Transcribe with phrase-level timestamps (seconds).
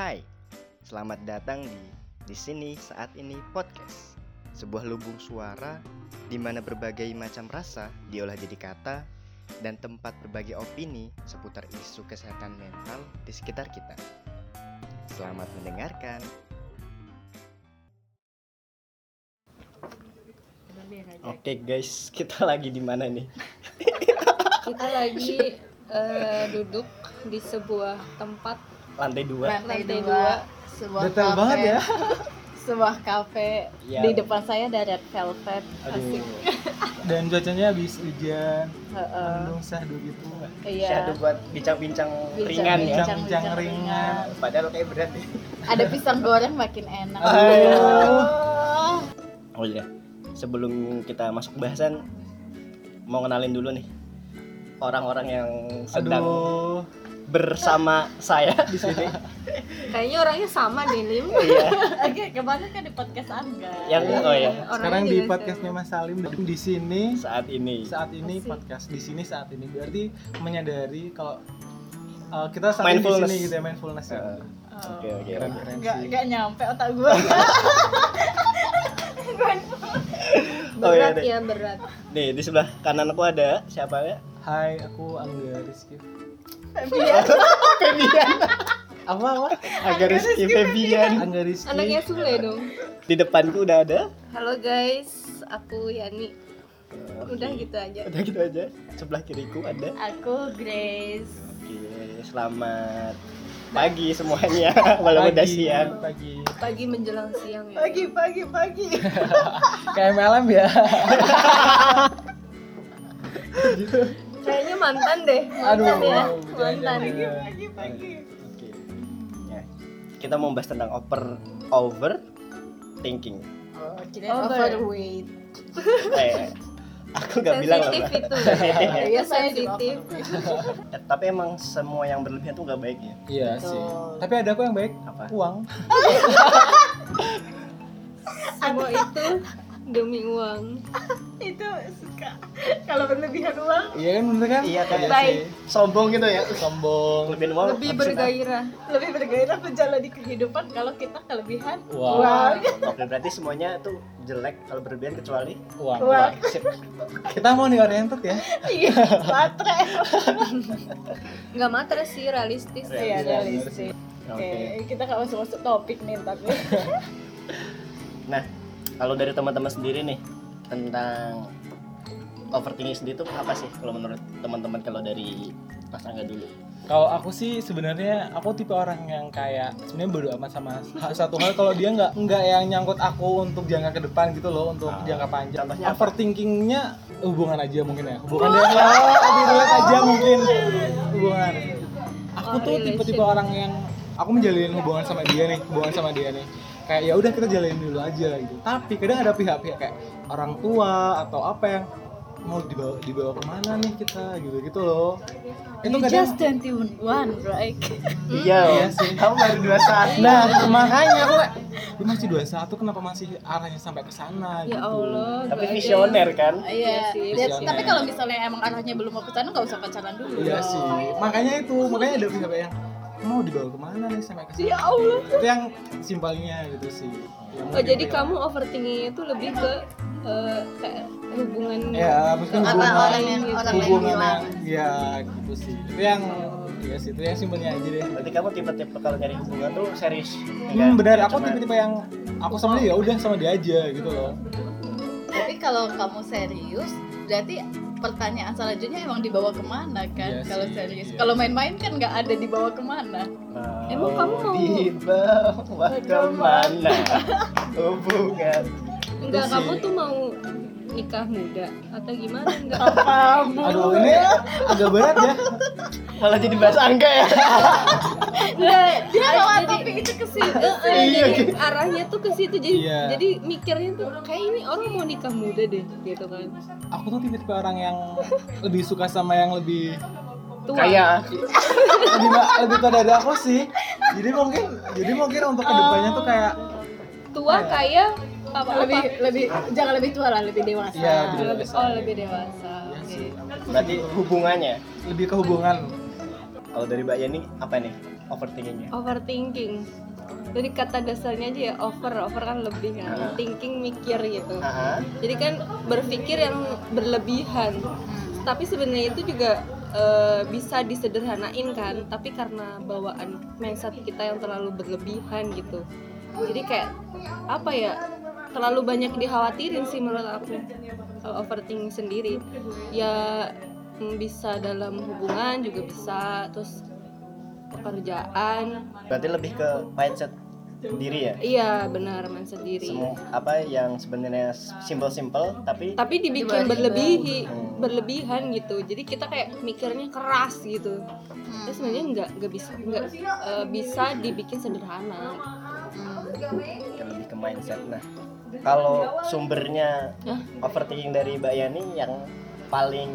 [0.00, 0.24] Hai,
[0.80, 1.80] selamat datang di
[2.24, 4.16] di sini saat ini podcast.
[4.56, 5.76] Sebuah lubung suara
[6.24, 9.04] di mana berbagai macam rasa diolah jadi kata
[9.60, 12.96] dan tempat berbagi opini seputar isu kesehatan mental
[13.28, 13.92] di sekitar kita.
[15.12, 16.24] Selamat mendengarkan.
[21.28, 23.28] Oke guys, kita lagi di mana nih?
[24.64, 25.60] Kita lagi
[25.92, 26.88] eh, duduk
[27.28, 29.46] di sebuah tempat Lantai dua.
[29.48, 30.02] lantai Lantai dua.
[30.02, 30.24] dua
[30.72, 31.78] sebuah Detail kafe banget ya.
[32.60, 33.50] sebuah kafe
[33.84, 34.00] Ya.
[34.00, 36.20] di depan saya ada red velvet Aduh,
[37.08, 39.32] Dan cuacanya habis hujan, Heeh.
[39.40, 40.28] mendung syahdu gitu.
[40.62, 42.86] iya syahdu buat bincang-bincang Bincang- ringan ya.
[43.00, 44.14] bincang- Bincang ringan.
[44.36, 45.24] Padahal kayak berat ya.
[45.66, 48.98] ada pisang goreng makin enak Aduh.
[49.52, 49.84] Oh iya,
[50.32, 52.00] sebelum kita masuk bahasan,
[53.02, 53.84] mau kenalin dulu nih
[54.78, 55.48] orang-orang yang
[55.84, 56.80] sedang Aduh.
[57.30, 59.06] Bersama saya di sini.
[59.90, 61.26] Kayaknya orangnya sama nih Lim.
[61.30, 61.66] Iya,
[62.04, 66.18] oke kemarin kan di podcast Angga yang oh ya Orangnya Sekarang di podcastnya Mas Salim
[66.20, 67.82] di sini saat ini.
[67.82, 68.46] saat ini Asik.
[68.46, 71.38] podcast di sini saat ini berarti menyadari kalau
[72.28, 73.26] uh, kita saat ini di Mindfulness.
[73.26, 74.20] sini gitu ya mindfulness ya.
[74.20, 74.38] Uh,
[74.96, 75.30] Oke oke.
[75.32, 76.06] Keren keren nggak sih.
[76.08, 77.12] nggak nyampe otak gue
[80.80, 81.78] Oh iya berat ya berat.
[82.10, 84.16] Nih di sebelah kanan aku ada siapa ya?
[84.40, 86.00] Hai, aku Angga Rizky.
[87.80, 88.30] Febian.
[89.08, 89.50] Apa apa?
[89.90, 91.18] Agar Rizky Febian.
[91.18, 91.68] Angga Rizky.
[91.70, 92.60] Anaknya Sule dong.
[93.06, 94.00] Di depanku udah ada.
[94.30, 96.34] Halo guys, aku Yani.
[97.26, 98.06] Udah gitu aja.
[98.06, 98.64] Udah gitu aja.
[98.98, 99.94] Sebelah kiriku ada.
[99.98, 101.78] aku Grace Oke,
[102.26, 103.14] selamat
[103.70, 104.74] pagi semuanya.
[105.04, 105.90] Walaupun udah Pagi, siang.
[106.02, 106.34] Pagi.
[106.58, 107.78] Pagi menjelang siang ya.
[107.78, 108.86] pagi pagi pagi
[109.94, 110.66] Kayak MLM ya.
[114.40, 115.42] Kayaknya mantan deh.
[115.50, 115.84] Aduh.
[115.84, 116.08] Mantan ya.
[116.10, 116.98] jangan, Mantan.
[117.00, 117.40] jangan.
[117.40, 118.10] pagi pagi
[118.46, 118.68] Oke.
[119.46, 119.60] Ya.
[120.16, 121.22] Kita mau bahas tentang over
[121.70, 122.12] over
[123.00, 123.40] thinking.
[123.72, 124.58] oh kira Over.
[124.76, 125.26] overweight
[126.12, 126.52] Eh,
[127.10, 127.90] aku nggak bilang lah.
[127.90, 128.20] Sensitif Mbak.
[128.20, 128.36] itu.
[128.44, 128.90] Sensitif.
[129.02, 129.96] Iya sensitif.
[130.90, 133.14] Eh, Tapi emang semua yang berlebihan tuh nggak baik ya.
[133.26, 133.70] Iya Betul.
[133.70, 133.82] sih.
[134.18, 134.92] Tapi ada kok yang baik.
[135.04, 135.24] Apa?
[135.30, 135.56] Uang.
[138.60, 139.24] Semua itu
[139.90, 140.78] demi uang.
[141.40, 141.64] itu
[141.96, 142.36] suka
[142.84, 144.62] kalau berlebihan uang Iya kan bener kan?
[144.62, 144.98] Iya kan?
[145.06, 145.48] Baik.
[145.64, 146.44] Sombong gitu ya.
[146.52, 147.22] Sombong.
[147.28, 147.66] Kelebihan uang.
[147.74, 148.64] Lebih bergairah.
[148.88, 152.20] lebih bergairah menjalani kehidupan kalau kita kelebihan Wow.
[152.20, 152.52] uang.
[152.86, 155.98] Oke, berarti semuanya tuh jelek kalau berlebihan kecuali Uang.
[156.02, 156.30] Uang.
[156.46, 156.62] Sip.
[157.30, 158.36] Kita mau nih oriented ya.
[158.68, 159.84] iya baterai
[161.56, 162.86] Nggak matre sih, realistis.
[162.86, 163.90] iya Realistis.
[163.90, 163.96] realistis
[164.28, 164.86] oke Oke.
[164.86, 166.46] kita nggak masuk masuk topik nih tapi
[168.30, 168.46] Nah,
[169.00, 170.18] kalau dari teman-teman sendiri nih
[170.68, 171.48] tentang
[172.50, 175.56] overthinking sendiri itu apa sih kalau menurut teman-teman kalau dari
[175.88, 176.44] Mas Angga dulu?
[176.84, 180.72] Kalau aku sih sebenarnya aku tipe orang yang kayak sebenarnya bodo amat sama
[181.12, 184.70] satu hal kalau dia nggak nggak yang nyangkut aku untuk jangka ke depan gitu loh
[184.70, 185.64] untuk Ah, jangka panjang.
[185.64, 185.86] contohnya?
[185.88, 186.80] Overthinkingnya
[187.22, 188.18] hubungan aja mungkin ya.
[188.20, 188.84] Hubungan dia
[189.16, 190.38] lebih relate aja mungkin
[191.10, 191.52] hubungan.
[192.32, 193.72] Aku tuh tipe-tipe orang yang
[194.14, 196.44] aku menjalin hubungan sama dia nih, hubungan sama dia nih.
[196.90, 198.54] Kayak ya udah kita jalanin dulu aja gitu.
[198.60, 199.94] Tapi kadang ada pihak-pihak kayak
[200.26, 201.84] orang tua atau apa yang
[202.40, 205.20] mau dibawa dibawa ke mana nih kita gitu gitu loh.
[205.80, 206.98] Itu you kadang just 21
[207.46, 207.76] right
[208.26, 209.12] Iya, Iya sih.
[209.14, 210.18] Kamu baru dua saat.
[210.18, 211.52] Nah, makanya aku kayak
[211.94, 214.82] lu masih 21 kenapa masih arahnya sampai ke sana Ya gitu.
[214.82, 215.46] Allah.
[215.46, 216.54] Tapi visioner kan?
[216.64, 217.68] Iya, sih, dia- visioner.
[217.70, 220.36] tapi kalau misalnya emang arahnya belum mau ke sana nggak usah pacaran dulu.
[220.40, 220.80] Iya sih.
[221.16, 222.72] Makanya itu, makanya ada pihak yang
[223.24, 224.52] mau dibawa ke mana nih sampai ke.
[224.60, 225.18] Ya Allah.
[225.28, 225.62] Itu yang
[226.00, 227.10] simpelnya gitu sih.
[227.56, 229.70] Yang Oh, jadi kamu overthinking itu lebih ke
[230.22, 231.04] eh, kayak
[231.34, 233.56] hubungan Ya, mungkin Apa hubungan orang yang gitu.
[233.58, 234.90] orang lain hubungan yang ya
[235.24, 235.74] gitu sih.
[235.88, 236.22] Itu yang
[236.80, 238.04] Iya sih, itu yang simpelnya aja deh.
[238.08, 240.32] Berarti kamu tipe-tipe kalau nyari hubungan tuh serius.
[240.72, 241.28] Hmm, benar.
[241.28, 242.08] Aku tipe-tipe yang
[242.40, 244.32] aku sama dia ya udah sama dia aja gitu loh.
[245.28, 246.88] Tapi kalau kamu serius,
[247.30, 247.62] berarti
[248.02, 250.42] pertanyaan selanjutnya emang dibawa ke mana kan?
[250.42, 251.16] Iya kalau serius, iya.
[251.16, 253.22] kalau main-main kan nggak ada dibawa ke mana.
[253.86, 256.90] Emang kamu mau- dibawa ke mana
[257.78, 258.62] hubungan?
[259.20, 260.16] Enggak, kamu tuh mau
[260.90, 262.80] nikah muda atau gimana enggak?
[262.80, 263.60] Kamu.
[263.68, 264.12] Aduh, ini
[264.66, 265.34] agak berat ya.
[266.16, 267.26] Malah jadi bahas angga ya.
[268.52, 270.66] Enggak, Dia bawa jadi- topik itu ke situ.
[270.84, 273.00] Iya, jadi arahnya tuh ke situ jadi Iya.
[273.10, 276.48] jadi mikirnya tuh kayak ini orang mau nikah muda deh gitu kan.
[276.90, 277.96] Aku tuh tipe-tipe orang yang
[278.60, 279.96] lebih suka sama yang lebih
[280.60, 280.76] Tua.
[280.76, 281.24] Kayak
[282.12, 283.64] lebih lebih tua dari aku sih.
[284.12, 286.52] Jadi mungkin jadi mungkin untuk ke depannya tuh kayak
[287.30, 288.08] tua kayak
[288.52, 290.96] apa lebih lebih jangan lebih tua lah, lebih dewasa.
[290.96, 291.74] Iya, lebih lebih dewasa.
[291.76, 292.72] oh lebih dewasa.
[292.82, 293.08] Iya Oke.
[293.08, 293.28] sih.
[293.66, 294.74] berarti hubungannya.
[295.06, 295.76] lebih ke hubungan
[296.70, 297.90] Kalau dari Mbak Yani apa nih?
[298.28, 299.82] overthinkingnya overthinking
[300.50, 303.34] dari kata dasarnya aja ya over over kan lebih kan Ah.
[303.34, 305.02] thinking mikir gitu Aha.
[305.18, 305.52] jadi kan
[305.86, 307.74] berpikir yang berlebihan
[308.40, 309.58] tapi sebenarnya itu juga
[309.90, 315.82] eh, bisa disederhanain kan tapi karena bawaan mindset kita yang terlalu berlebihan gitu
[316.40, 316.88] jadi kayak
[317.48, 317.92] apa ya
[318.50, 320.58] terlalu banyak dikhawatirin sih menurut aku
[321.20, 322.38] kalau overthinking sendiri.
[322.90, 323.50] Ya
[323.98, 326.20] mm, bisa dalam hubungan juga bisa
[326.50, 326.82] terus
[327.70, 328.90] pekerjaan.
[329.06, 330.32] Berarti lebih ke mindset
[330.80, 331.34] diri ya?
[331.38, 332.88] Iya benar mindset diri.
[332.88, 337.76] Semua apa yang sebenarnya simple-simple tapi tapi dibikin berlebihi Hmm.
[337.80, 338.80] berlebihan gitu.
[338.80, 341.00] Jadi kita kayak mikirnya keras gitu.
[341.00, 341.66] Hmm.
[341.68, 345.36] terus sebenarnya nggak nggak bisa nggak eh, bisa dibikin sederhana.
[346.96, 348.00] Kan lebih ke mindset nah
[348.60, 350.14] kalau sumbernya
[350.60, 352.12] overthinking dari Mbak Yani yang
[352.70, 353.10] paling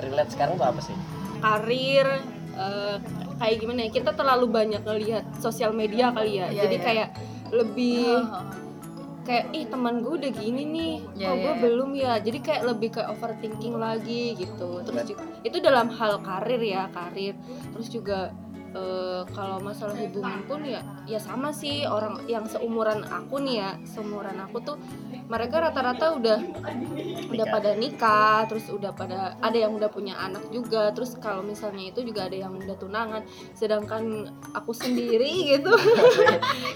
[0.00, 0.96] relate sekarang tuh apa sih?
[1.40, 2.08] Karir
[2.56, 2.96] eh,
[3.40, 3.90] kayak gimana ya?
[3.92, 6.48] Kita terlalu banyak ngelihat sosial media kali ya.
[6.52, 6.84] Iya, jadi iya.
[6.84, 7.08] kayak
[7.52, 8.42] lebih Oh,
[9.26, 10.94] kayak ih teman gue udah gini nih.
[11.18, 11.62] Iya, kok iya, gue iya.
[11.66, 12.12] belum ya?
[12.22, 14.70] Jadi kayak lebih kayak overthinking lagi gitu.
[14.86, 17.34] Terus juga, itu dalam hal karir ya karir.
[17.74, 18.30] Terus juga
[18.76, 21.88] eh, kalau masalah hubungan pun ya ya sama sih.
[21.88, 24.76] Orang yang seumuran aku nih ya seumuran aku tuh
[25.26, 26.38] mereka rata-rata udah
[27.32, 31.90] udah pada nikah terus udah pada ada yang udah punya anak juga terus kalau misalnya
[31.90, 33.22] itu juga ada yang udah tunangan.
[33.56, 35.72] Sedangkan aku sendiri gitu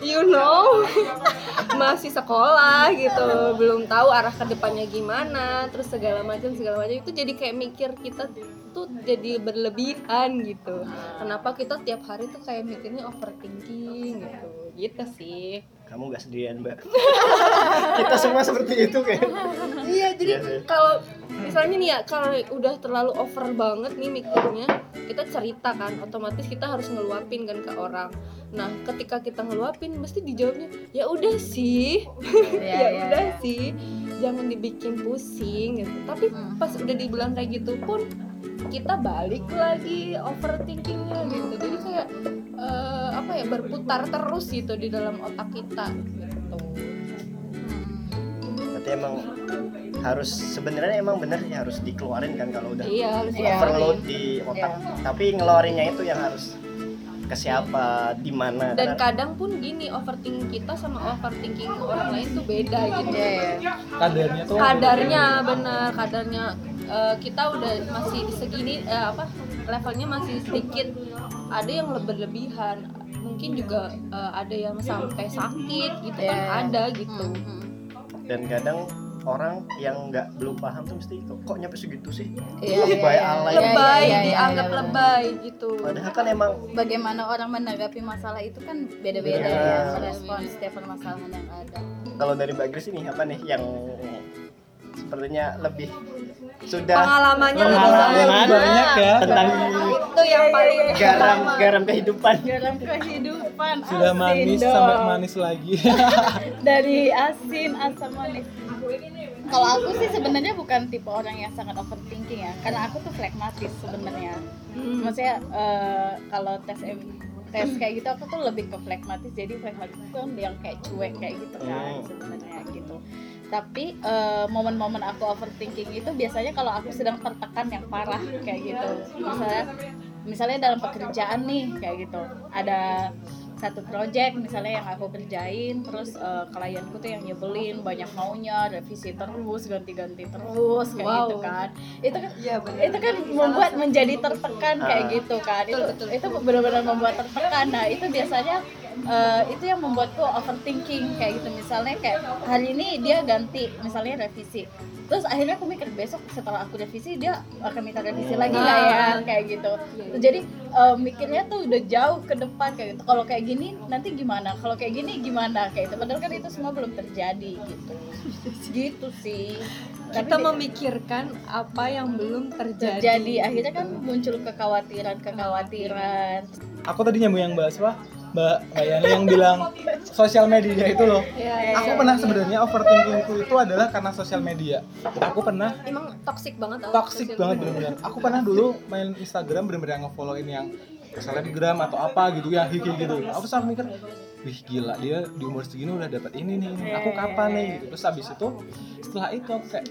[0.00, 0.82] you know
[1.80, 6.96] masih sekolah gitu belum tahu arah ke depannya gimana terus segala macam segala macam.
[6.96, 8.30] Itu jadi kayak mikir kita
[8.70, 10.86] tuh jadi berlebihan gitu.
[11.18, 14.48] Kenapa kita tiap hari tuh kayak mikirnya overthinking gitu.
[14.78, 15.66] Gitu sih.
[15.90, 16.86] Kamu nggak sendirian Mbak.
[17.98, 19.26] Kita semua seperti itu kayak.
[19.90, 21.02] Iya jadi Iya kalau
[21.34, 24.70] misalnya nih ya kalau udah terlalu over banget nih mikirnya
[25.10, 28.14] kita cerita kan otomatis kita harus ngeluapin kan ke orang.
[28.54, 32.06] Nah ketika kita ngeluapin mesti dijawabnya ya udah sih.
[32.54, 33.42] Iya, ya iya, udah iya.
[33.42, 33.74] sih.
[34.22, 35.96] Jangan dibikin pusing gitu.
[36.06, 36.54] Tapi Hmm.
[36.54, 38.06] pas udah dibilang kayak gitu pun
[38.68, 41.54] kita balik lagi overthinkingnya gitu.
[41.56, 42.06] Jadi kayak
[42.54, 46.56] eh, apa ya berputar terus gitu di dalam otak kita gitu.
[48.70, 49.14] Berarti emang
[50.00, 53.52] harus sebenarnya emang bener ya harus dikeluarin kan kalau udah iya harus Iya.
[53.54, 54.72] overload di otak.
[55.00, 56.56] Tapi ngeluarinnya itu yang harus
[57.24, 57.86] ke siapa
[58.18, 62.80] di mana dan Karena- kadang pun gini overthinking kita sama overthinking orang lain tuh beda
[62.90, 63.14] gitu.
[63.14, 63.72] Iya, iya.
[63.94, 66.44] kadarnya tuh kadarnya benar kadarnya
[66.90, 69.24] eh, kita udah masih di segini eh, apa
[69.64, 70.88] levelnya masih sedikit
[71.48, 76.50] ada yang berlebihan mungkin juga eh, ada yang sampai sakit gitu Iya, kan iya.
[76.66, 77.62] ada gitu Hmm, hmm.
[78.26, 78.78] dan kadang
[79.20, 83.20] orang yang nggak belum paham tuh mesti kok, kok nyampe segitu sih Iya, lebay iya,
[83.20, 83.32] iya.
[83.36, 84.80] alay lebay iya, iya, dianggap iya, benar.
[84.80, 89.60] lebay gitu padahal kan emang bagaimana orang menanggapi masalah itu kan beda-beda Iya.
[89.60, 91.78] ya merespon setiap permasalahan yang ada
[92.16, 93.60] kalau dari Mbak Grace ini apa nih yang
[94.92, 95.88] sepertinya lebih
[96.60, 98.48] sudah pengalamannya lebih pengalaman banyak.
[98.52, 99.14] banyak ya.
[99.24, 99.48] Tentang
[99.90, 102.34] itu yang paling garam garam kehidupan.
[102.42, 103.74] Dalam kehidupan.
[103.88, 104.74] Sudah asin manis dong.
[104.74, 105.74] sampai manis lagi.
[106.68, 108.44] Dari asin asam manis.
[109.50, 112.52] Kalau aku sih sebenarnya bukan tipe orang yang sangat overthinking ya.
[112.60, 114.34] Karena aku tuh flekmatis sebenarnya.
[114.70, 115.02] Hmm.
[115.02, 116.78] maksudnya eh, kalau tes
[117.50, 121.10] tes kayak gitu aku tuh lebih ke flekmatis jadi flekmatis itu kan yang kayak cuek
[121.18, 122.06] kayak gitu kan Hmm.
[122.06, 122.94] sebenarnya gitu
[123.50, 128.88] tapi eh, momen-momen aku overthinking itu biasanya kalau aku sedang tertekan yang parah kayak gitu
[129.18, 129.62] misalnya
[130.22, 133.10] misalnya dalam pekerjaan nih kayak gitu ada
[133.56, 139.12] satu project misalnya yang aku kerjain terus eh, klienku tuh yang nyebelin banyak maunya revisi
[139.12, 141.20] terus ganti-ganti terus kayak Wow.
[141.20, 141.68] gitu kan
[142.00, 142.80] itu kan Iya benar.
[142.80, 145.10] itu kan membuat menjadi tertekan kayak Ah.
[145.10, 146.08] gitu kan itu Betul, betul.
[146.08, 148.56] itu benar-benar membuat tertekan nah itu biasanya
[149.06, 151.48] eh, itu yang membuatku overthinking kayak gitu.
[151.54, 154.64] Misalnya kayak hari ini dia ganti misalnya revisi.
[155.10, 158.94] Terus akhirnya aku mikir besok setelah aku revisi dia akan minta revisi lagi nggak ya?
[158.94, 159.18] Ah.
[159.26, 159.72] kayak gitu.
[160.22, 163.02] Jadi eh, mikirnya tuh udah jauh ke depan kayak gitu.
[163.06, 164.54] Kalau kayak gini nanti gimana?
[164.58, 165.70] Kalau kayak gini gimana?
[165.74, 165.96] Kayak gitu.
[165.98, 167.94] Padahal kan itu semua belum terjadi gitu.
[168.70, 169.58] Gitu sih.
[170.10, 173.34] Kita Tapi- memikirkan apa yang belum terjadi terjadi.
[173.46, 176.42] Akhirnya kan muncul kekhawatiran kekhawatiran
[176.86, 177.92] aku tadi nyambung yang bahas apa
[178.30, 179.58] Mbak Mbak Yani yang bilang
[180.06, 181.22] sosial media itu loh.
[181.34, 184.86] Ya, aku pernah sebenarnya overthinkingku itu adalah karena sosial media.
[185.02, 187.70] Aku pernah emang toxic banget tau, toxic banget media.
[187.74, 187.92] bener-bener.
[188.06, 190.66] Aku pernah dulu main Instagram bener-bener nge-followin yang
[191.18, 193.16] selebgram atau apa gitu yang hiki gitu.
[193.34, 193.86] Aku selalu mikir
[194.40, 196.70] wih gila dia di umur segini udah dapat ini nih.
[196.72, 196.90] Ini.
[196.96, 197.66] aku kapan nih?
[197.76, 198.48] gitu terus habis itu
[199.04, 199.86] setelah itu aku kayak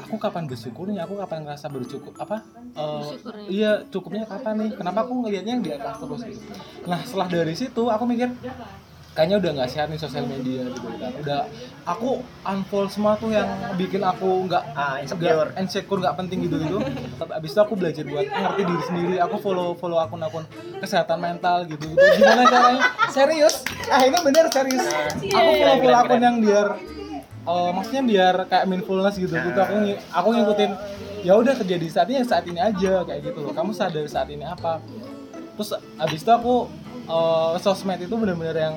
[0.00, 2.44] aku kapan bersyukurnya aku kapan ngerasa bercukup apa?
[2.76, 3.46] Bersyukurnya.
[3.48, 3.72] iya.
[3.88, 4.70] cukupnya kapan nih?
[4.76, 6.42] Kenapa aku ngelihatnya yang di atas terus gitu?
[6.84, 8.28] Nah setelah dari situ aku mikir
[9.14, 11.12] kayaknya udah nggak sehat nih sosial media gitu kan.
[11.16, 11.40] Udah
[11.86, 15.54] aku unfollow semua tuh yang bikin aku nggak Ah, insecure.
[15.54, 16.00] nggak insecure.
[16.02, 16.78] nggak penting gitu gitu
[17.14, 19.14] tapi abis itu aku belajar buat ngerti diri sendiri.
[19.22, 20.42] Aku follow follow akun-akun
[20.78, 21.86] kesehatan mental gitu.
[21.86, 22.82] Gitu gimana caranya?
[23.08, 23.62] Serius?
[23.86, 24.82] Ah ini bener serius.
[25.14, 26.66] Aku follow follow akun yang biar
[27.44, 29.30] eh, maksudnya biar kayak mindfulness gitu.
[29.30, 29.74] Gitu aku
[30.10, 30.70] aku ngikutin
[31.22, 33.54] ya udah terjadi saat ini saat ini aja kayak gitu loh.
[33.54, 34.82] Kamu sadar saat ini apa?
[35.54, 35.70] Terus
[36.02, 36.66] abis itu aku
[37.06, 38.76] eh, sosmed itu bener-bener yang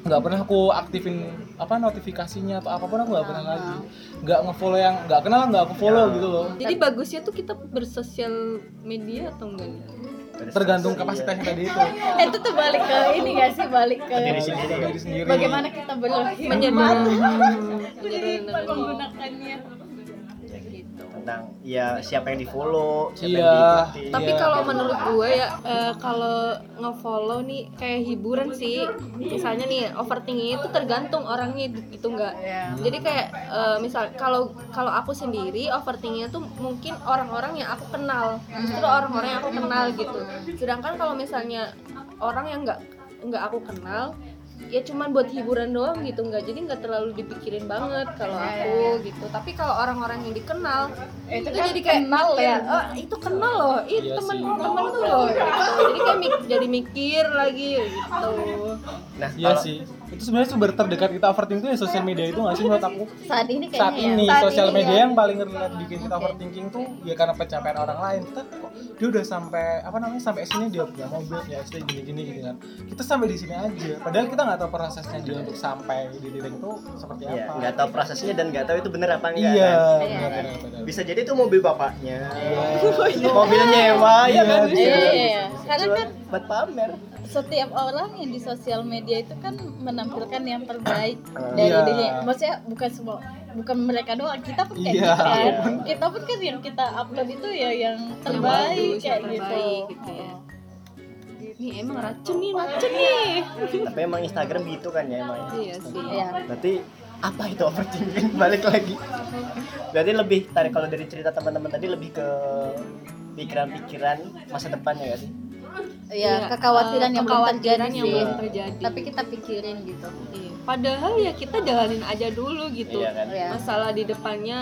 [0.00, 1.28] nggak pernah aku aktifin
[1.60, 3.76] apa notifikasinya atau apa pun aku nggak pernah lagi.
[4.24, 6.46] Nggak ngefollow yang nggak kenal nggak aku follow gitu loh.
[6.56, 9.68] Jadi bagusnya tuh kita bersosial media atau enggak?
[9.68, 10.10] Nih?
[10.48, 11.80] tergantung kapasitasnya tadi itu.
[12.16, 13.66] Eh, itu tuh balik ke ini gak sih?
[13.68, 14.74] Balik ke Diri sendiri.
[14.88, 15.26] diri sendiri.
[15.28, 16.96] bagaimana kita berhikmat Menyederhanakan
[18.00, 19.79] menyederhanakan menggunakannya gitu.
[21.30, 23.38] Tentang ya siapa yang di follow siapa Iya.
[23.38, 23.54] yang
[23.86, 24.38] diikuti Tapi Iya.
[24.38, 26.38] kalau menurut gue ya eh, kalau
[26.76, 28.82] nge-follow nih kayak hiburan sih.
[29.14, 32.34] Misalnya nih overthinking itu tergantung orangnya gitu enggak.
[32.36, 37.86] ya Jadi kayak eh, misal kalau kalau aku sendiri overthinkingnya tuh mungkin orang-orang yang aku
[37.90, 40.18] kenal, justru orang-orang yang aku kenal gitu.
[40.56, 41.70] Sedangkan kalau misalnya
[42.18, 42.80] orang yang nggak
[43.20, 44.16] nggak aku kenal
[44.68, 46.42] ya cuman buat hiburan doang gitu nggak.
[46.42, 49.24] Jadi nggak terlalu dipikirin banget kalau aku gitu.
[49.26, 50.92] Tapi kalau orang-orang yang dikenal
[51.26, 52.56] itu itu kan jadi kayak kenal ya.
[52.60, 54.44] oh itu kenal loh itu Iya temen sih.
[54.44, 55.40] temen tuh loh gitu.
[55.80, 58.32] jadi kayak mik- jadi mikir lagi gitu.
[59.16, 59.76] Nah Iya kalau- sih
[60.10, 63.02] itu sebenarnya sumber terdekat kita overthinking itu ya sosial media itu nggak sih menurut aku
[63.22, 64.06] saat ini kayaknya saat ya.
[64.08, 65.00] ini Saat sosial ini media ya.
[65.00, 69.06] yang paling relate bikin kita overthinking tuh ya karena pencapaian orang lain kita kok dia
[69.08, 72.56] udah sampai apa namanya sampai sini dia punya mobil ya istri gini gini gitu kan
[72.84, 76.52] kita sampai di sini aja padahal kita nggak tahu prosesnya dia untuk sampai di titik
[76.52, 79.70] itu seperti Iya, apa nggak tahu prosesnya dan nggak tahu itu bener apa enggak iya
[79.70, 79.78] kan?
[80.00, 80.00] Iya.
[80.00, 83.30] benar benar benar bisa jadi itu mobil bapaknya Iya.
[83.30, 85.44] mobil nyewa ya Iya, kan iya, iya, iya.
[85.62, 86.90] Karena kan buat pamer
[87.30, 91.54] setiap orang yang di sosial media itu kan menampilkan yang terbaik Ah.
[91.54, 91.80] dari Iya.
[91.80, 92.12] dirinya.
[92.22, 93.16] Maksudnya bukan semua
[93.50, 95.10] bukan mereka doang, kita pun kayak Iya.
[95.10, 95.52] gitu kan.
[95.84, 99.38] Kita pun kan yang kita upload itu ya yang terbaik bagus, kayak yang gitu.
[99.40, 100.30] terbaik gitu ya.
[101.60, 103.32] nih emang racun nih racun nih
[103.84, 106.28] tapi emang Instagram gitu kan ya emang iya sih Iya.
[106.48, 106.72] berarti
[107.20, 108.96] apa itu overthinking balik lagi
[109.92, 112.26] berarti lebih tarik kalau dari cerita teman-teman tadi lebih ke
[113.34, 114.18] pikiran-pikiran
[114.48, 115.28] masa depannya ya sih
[116.10, 118.12] Iya, kekhawatiran eh, yang belum terjadi yang sih.
[118.12, 120.08] belum terjadi Tapi kita pikirin gitu.
[120.32, 120.50] Iya.
[120.60, 123.48] padahal ya kita jalanin aja dulu gitu iya kan Iya.
[123.50, 124.58] masalah di depannya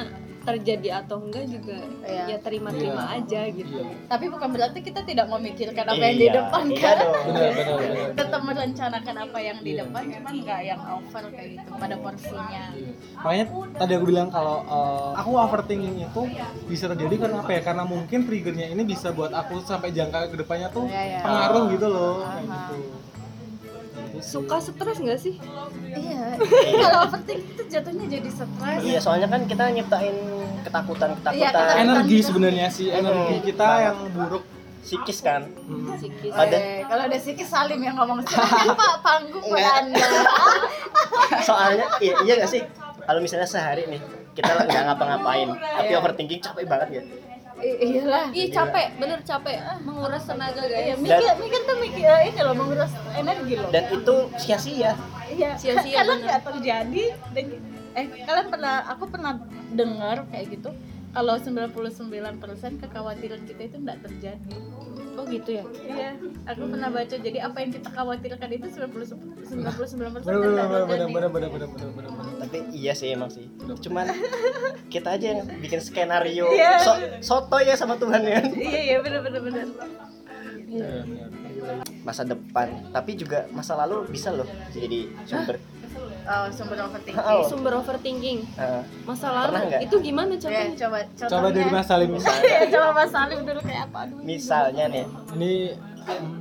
[0.49, 2.25] terjadi atau enggak juga Iya.
[2.27, 3.17] ya terima-terima Iya.
[3.21, 6.97] aja gitu Tapi bukan berarti kita tidak memikirkan apa yang Iya, di depan iya kan.
[6.99, 7.13] dong.
[7.29, 9.81] benar benar benar Tetap merencanakan apa yang di Iya.
[9.85, 12.65] depan, cuman nggak yang over kayak gitu pada porsinya.
[12.73, 12.91] Iya.
[13.19, 13.45] Makanya
[13.77, 16.23] tadi aku bilang kalau uh, aku overthinking itu
[16.65, 17.61] bisa terjadi karena apa ya?
[17.61, 21.21] Karena mungkin triggernya ini bisa buat aku sampai jangka ke depannya tuh Iya, iya.
[21.21, 22.77] pengaruh gitu loh, kayak gitu.
[24.11, 25.35] Gitu suka stres nggak sih
[25.89, 26.37] Iya.
[26.71, 28.81] Kalau overthinking itu jatuhnya jadi stres.
[28.81, 30.17] iya soalnya kan kita nyiptain
[30.61, 33.45] ketakutan Iya, ketakutan energi sebenarnya sih energi Hmm.
[33.45, 34.45] kita yang buruk.
[34.79, 35.93] psikis kan Hmm.
[35.93, 39.45] psikis Pada- Eh, kalau ada Siki Salim yang ngomong silakan Pak panggung.
[39.53, 40.01] Anda.
[41.43, 42.63] soalnya iya, iya gak sih
[43.01, 44.01] kalau misalnya sehari nih
[44.33, 47.03] kita nggak ngapa-ngapain tapi overthinking capek banget ya
[47.61, 48.27] iyalah.
[48.31, 52.55] iya capek bener capek menguras tenaga Iya, guys mikir mikir tuh mikir eh, ini loh
[52.55, 53.71] menguras energi loh.
[53.71, 54.93] dan itu sia-sia
[55.29, 56.25] Iya, Sia-sia, karena bener.
[56.25, 57.45] nggak terjadi dan
[57.93, 59.33] eh kalian pernah aku pernah
[59.71, 60.71] dengar kayak gitu
[61.09, 62.39] kalau 99%
[62.79, 64.57] kekhawatiran kita itu nggak terjadi.
[65.15, 66.11] oh gitu ya Iya,
[66.47, 70.49] aku pernah baca jadi apa yang kita khawatirkan itu 99% 99% Bener
[72.39, 73.45] tapi iya sih emang sih
[73.81, 74.07] cuman
[74.89, 76.79] kita aja yang bikin skenario Iya.
[76.79, 79.67] so soto ya sama Tuhan ya Iya iya bener bener bener.
[80.69, 81.29] Bener, bener.
[82.01, 85.57] masa depan tapi juga masa lalu bisa loh jadi sumber
[86.25, 87.17] Oh, sumber overthinking.
[87.19, 87.41] Oh.
[87.43, 91.33] sumber overthinking Eh, masa lalu itu gimana Ya, contohnya coba contohnya.
[91.33, 92.11] Coba dari Mas Salim.
[92.15, 94.21] Iya, coba Mas Salim dulu kayak apa dulu.
[94.23, 95.53] misalnya nih Ini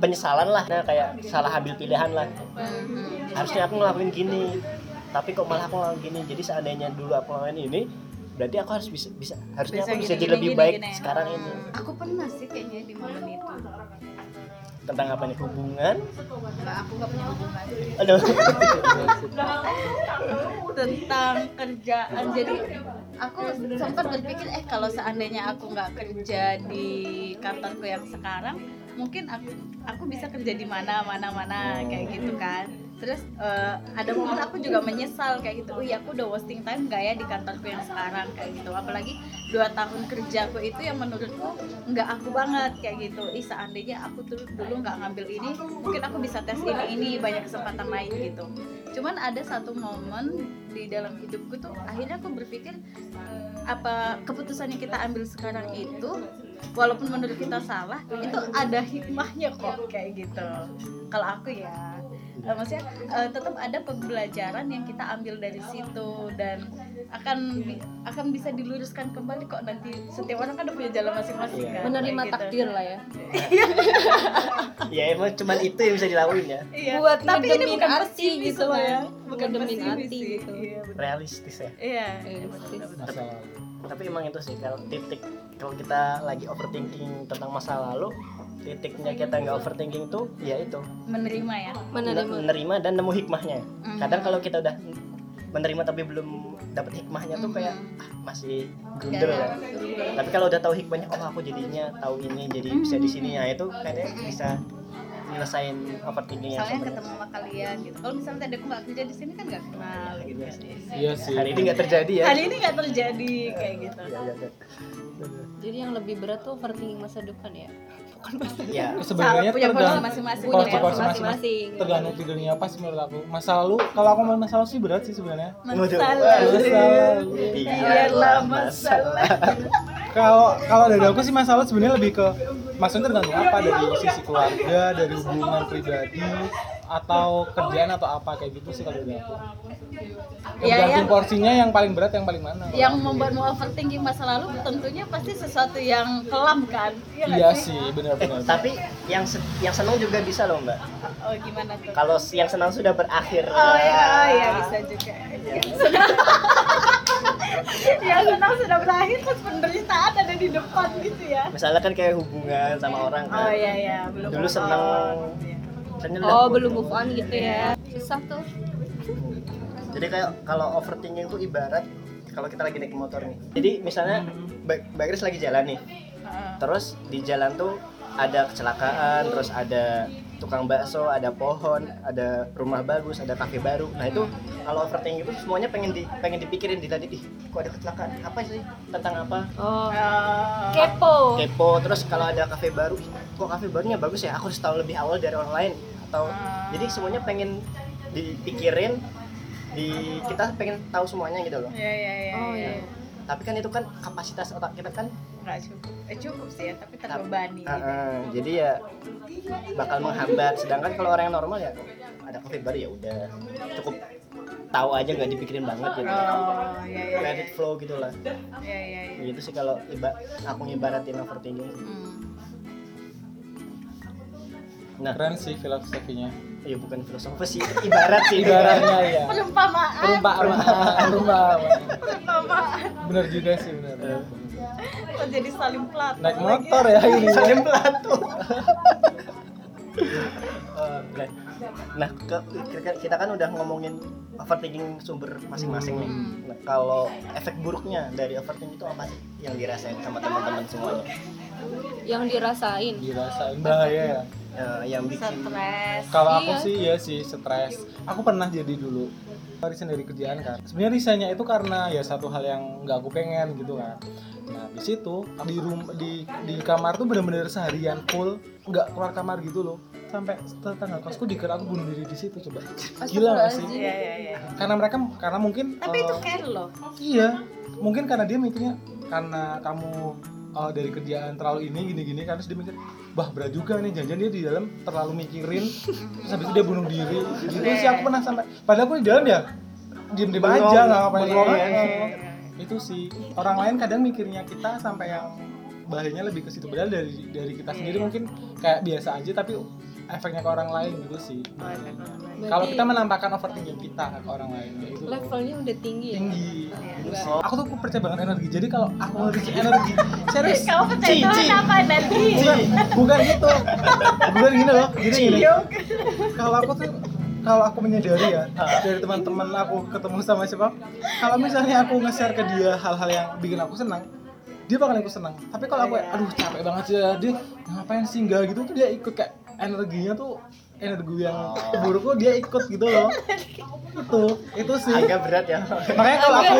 [0.00, 0.64] penyesalan lah.
[0.66, 2.26] Nah kayak salah ambil pilihan lah.
[3.34, 4.58] Harusnya aku ngelakuin gini
[5.08, 6.20] tapi kok malah aku ngelakuin gini?
[6.28, 7.82] Jadi seandainya dulu aku ngelakuin ini
[8.38, 10.74] berarti aku harus bisa bisa harusnya Bisa aku bisa gini, jadi gini, lebih gini, baik
[10.78, 10.90] gini.
[10.94, 11.52] sekarang ini.
[11.74, 13.46] Aku pernah sih kayaknya di momen itu.
[14.88, 15.36] tentang apa nih?
[15.36, 15.96] Hubungan?
[16.00, 17.64] Enggak, aku nggak punya hubungan.
[18.00, 18.20] aduh.
[20.72, 22.24] Tentang kerjaan.
[22.32, 22.54] Jadi
[23.20, 23.40] aku
[23.76, 26.86] sempat berpikir eh kalau seandainya aku nggak kerja di
[27.42, 28.56] kantorku yang sekarang
[28.98, 29.54] mungkin aku
[29.86, 32.66] aku bisa kerja di mana mana mana kayak gitu kan.
[32.98, 35.70] Terus eh, ada momen aku juga menyesal kayak gitu.
[35.78, 38.74] Oh iya aku udah wasting time gak ya di kantorku yang sekarang kayak gitu.
[38.74, 39.14] Apalagi
[39.54, 41.54] dua tahun kerjaku itu yang menurutku
[41.86, 43.22] nggak aku banget kayak gitu.
[43.30, 47.46] Ih seandainya aku tuh dulu nggak ngambil ini mungkin aku bisa tes ini ini banyak
[47.46, 48.44] kesempatan lain gitu.
[48.98, 52.74] Cuman ada satu momen di dalam hidupku tuh akhirnya aku berpikir
[53.68, 56.10] apa keputusan yang kita ambil sekarang itu
[56.72, 60.46] walaupun menurut kita salah itu ada hikmahnya kok kayak gitu
[61.06, 61.72] kalau aku ya
[62.38, 66.70] Eh, maksudnya eh, tetap ada pembelajaran yang kita ambil dari situ dan
[67.10, 71.66] akan bi- akan bisa diluruskan kembali kok nanti setiap orang kan udah punya jalan masing-masing
[71.66, 71.74] Iya.
[71.74, 72.32] kan menerima gitu.
[72.32, 72.98] takdir lah ya
[74.94, 76.94] ya emang cuman itu yang bisa dilakuin ya Iya.
[76.96, 78.78] Buat tapi ini bukan pesimis gitu kan.
[78.80, 80.20] ya bukan Ngedemin pesimis hati sih.
[80.32, 80.52] gitu.
[80.54, 82.76] iya realistis ya iya Iya, benar, pasti.
[82.78, 83.08] benar.
[83.80, 85.22] Tapi emang itu sih kalau titik
[85.54, 88.10] kalau kita lagi overthinking tentang masa lalu
[88.60, 90.82] titiknya kita nggak overthinking tuh ya itu.
[91.06, 91.72] Menerima ya?
[91.88, 92.34] Menerima.
[92.36, 92.74] Menerima.
[92.80, 93.58] Dan nemu hikmahnya.
[93.60, 93.98] Mhm.
[93.98, 94.74] kadang kalau kita udah
[95.48, 96.28] menerima tapi belum
[96.70, 97.98] dapat hikmahnya tuh kayak Mhm.
[97.98, 100.14] ah, masih grundel Nggak ya ada.
[100.14, 103.48] tapi kalau udah tahu hikmahnya oh aku jadinya tahu ini jadi bisa di sini ya
[103.48, 104.48] itu kayaknya bisa
[105.28, 107.96] nyelesain overthinking yang soalnya ketemu sama kalian gitu.
[108.00, 110.42] Kalau misalnya tadi aku nggak kerja di sini kan nggak kenal gitu
[110.94, 111.12] iya.
[111.14, 111.34] sih.
[111.36, 112.24] Hari ini nggak terjadi ya.
[112.26, 114.02] Hari ini nggak terjadi kayak gitu.
[114.08, 114.50] Iya, iya, iya.
[115.58, 117.70] jadi yang lebih berat tuh overthinking masa depan ya
[118.68, 120.80] ya sebenarnya punya tergantung masing-masing ya.
[120.82, 121.66] porsi masing-masing.
[121.78, 123.18] Tergantung tidurnya apa sih menurut aku.
[123.30, 125.54] Masa lalu kalau aku main masa lalu sih berat sih sebenarnya.
[125.62, 126.38] Masalah.
[126.44, 127.14] Masalah.
[127.54, 129.28] biarlah masalah.
[130.12, 132.26] Kalau kalau dari aku sih masalah sebenarnya lebih ke
[132.78, 136.22] maksudnya tergantung apa dari sisi keluarga dari hubungan pribadi
[136.88, 139.34] atau kerjaan atau apa kayak gitu sih kalau dari aku
[140.58, 142.64] Ya, tergantung yang- porsinya yang paling berat yang paling mana?
[142.72, 146.92] Yang membuatmu overthinking masa lalu tentunya pasti sesuatu yang kelam kan?
[147.12, 147.68] Iya iya sih?
[147.68, 148.74] sih eh, benar-benar tapi
[149.06, 150.78] yang se- yang senang juga bisa loh mbak.
[151.20, 151.92] Oh gimana tuh?
[151.92, 155.12] Kalau yang senang sudah berakhir oh iya iya bisa juga.
[155.52, 156.10] Yang senang
[158.00, 161.44] yang senang sudah berakhir terus penderitaan ada di depan gitu ya.
[161.48, 163.38] misalnya kan kayak hubungan sama orang kan.
[163.38, 164.48] Oh iya iya belum dulu.
[164.48, 165.57] Iya.
[166.22, 167.74] Oh belum move on gitu ya.
[167.90, 168.42] Susah tuh.
[169.94, 171.84] Jadi kayak kalau overthinking itu ibarat
[172.32, 173.36] kalau kita lagi naik motor nih.
[173.56, 174.22] Jadi misalnya
[174.68, 175.80] Mbak Mbak lagi jalan nih.
[176.60, 177.80] Terus di jalan tuh
[178.18, 183.90] ada kecelakaan terus ada tukang bakso ada pohon ada rumah bagus ada kafe baru.
[183.98, 184.22] Nah itu
[184.62, 188.10] kalau overthinking itu semuanya pengen di pengen dipikirin di tadi ih kok ada kecelakaan?
[188.22, 188.62] Apa sih?
[188.94, 189.38] Tentang apa?
[189.58, 189.90] Oh.
[189.90, 190.70] Oh.
[190.72, 191.14] kepo.
[191.42, 191.70] Kepo.
[191.82, 192.94] Terus kalau ada kafe baru
[193.34, 194.38] kok kafe barunya bagus ya?
[194.38, 195.72] Aku harus tahu lebih awal dari orang lain.
[196.08, 196.70] Atau Ah.
[196.72, 197.60] jadi semuanya pengen
[198.14, 198.96] dipikirin
[199.76, 201.70] di kita pengen tahu semuanya gitu loh.
[201.74, 202.32] Iya iya iya.
[202.38, 202.70] oh iya.
[202.78, 202.84] iya.
[203.28, 205.12] Tapi kan itu kan kapasitas otak kita kan
[205.48, 205.92] Nggak cukup.
[206.04, 207.62] Eh cukup sih ya, tapi terbebani.
[207.62, 208.72] uh, uh, jadi ya
[209.74, 211.72] bakal menghambat sedangkan kalau orang yang normal ya
[212.20, 213.18] ada kafe baru ya udah
[213.74, 213.94] cukup
[214.68, 217.18] tahu aja nggak dipikirin banget gitu Oh iya iya.
[217.18, 219.24] let it flow gitu lah Iya iya iya.
[219.26, 220.12] gitu sih kalau iba
[220.44, 222.28] aku ngibaratin overthinking Hmm.
[224.98, 226.28] nah keren sih filosofinya
[226.62, 229.92] ya bukan filosofi sih ibarat sih ibaratnya ya Perumpamaan.
[229.96, 230.52] perumpamaan
[231.06, 231.58] perumpamaan
[232.18, 232.78] Perumpamaan.
[233.06, 234.20] bener juga sih bener
[235.18, 236.14] Kok jadi saling plat.
[236.16, 238.14] naik motor ya ini saling pelatu
[240.78, 241.26] Oke.
[241.96, 243.98] Nah, ke- kita, kita kan udah ngomongin
[244.38, 246.10] overthinking sumber masing-masing nih.
[246.46, 247.02] Nah, kalau
[247.34, 251.04] efek buruknya dari overthinking itu apa sih yang dirasain sama teman-teman semuanya?
[252.04, 256.06] yang dirasain dirasain bahaya ya Eh, yang bikin Stres.
[256.08, 256.58] kalau aku Iya.
[256.60, 259.06] sih ya sih stres aku pernah jadi dulu
[259.60, 263.54] resign dari kerjaan kan sebenarnya resignnya itu karena ya satu hal yang nggak aku pengen
[263.54, 263.98] gitu kan
[264.48, 266.12] nah di situ di rum di
[266.44, 271.60] di kamar tuh bener-bener seharian full nggak keluar kamar gitu loh sampai tetangga kosku dikira
[271.60, 272.64] aku bunuh diri di situ coba
[273.04, 274.36] gila gak sih Iya iya iya.
[274.56, 276.68] karena mereka karena mungkin Tapi itu eh, care loh.
[276.96, 277.28] Iya,
[277.76, 278.72] mungkin karena dia mikirnya
[279.04, 279.92] karena kamu
[280.56, 282.72] uh, dari kerjaan terlalu ini gini-gini kan terus dia mikir,
[283.12, 286.00] wah berat juga nih jangan dia di dalam terlalu mikirin terus
[286.32, 287.18] habis itu dia bunuh diri.
[287.44, 289.40] Gitu sih aku pernah sampai padahal aku di dalam ya
[290.08, 291.66] Bengong, aja nggak ngapain bengong, Iya.
[291.68, 292.27] ya.
[292.58, 295.38] Itu sih orang lain kadang mikirnya kita sampai yang
[295.86, 299.56] bahayanya lebih ke situ padahal dari dari kita sendiri mungkin kayak biasa aja tapi
[300.06, 301.40] efeknya ke orang lain gitu sih.
[301.54, 301.92] Oh, iya,
[302.36, 302.48] iya.
[302.48, 306.48] Kalau kita menampakkan overthinking kita ke orang lain ya itu levelnya udah tinggi ya tinggi
[306.68, 306.78] Iya.
[307.02, 307.32] gitu sih.
[307.34, 309.92] aku tuh percaya banget energi jadi kalau aku ngerti energi
[310.32, 311.44] serius Kamu percaya Ci, ci.
[311.50, 312.24] apa energi?
[312.36, 312.58] bukan
[312.94, 313.50] bukan gitu
[314.36, 315.60] bukan gini loh jadi gini Yuk.
[316.36, 316.90] kalau aku tuh
[317.44, 318.44] kalau aku menyadari ya
[318.82, 320.74] dari teman-teman aku ketemu sama siapa
[321.22, 324.02] kalau misalnya aku nge-share ke dia hal-hal yang bikin aku senang
[324.68, 325.34] dia bakal ikut senang.
[325.48, 327.32] Tapi kalau aku aduh capek banget sih ya dia
[327.64, 328.52] ngapain sih enggak?
[328.52, 330.36] Gitu tuh dia ikut kayak energinya tuh
[330.78, 333.08] energi yang burukku dia ikut gitu loh.
[333.96, 334.22] Itu
[334.60, 334.92] itu sih.
[334.92, 335.64] Agak berat ya.
[335.96, 336.56] Makanya kalau aku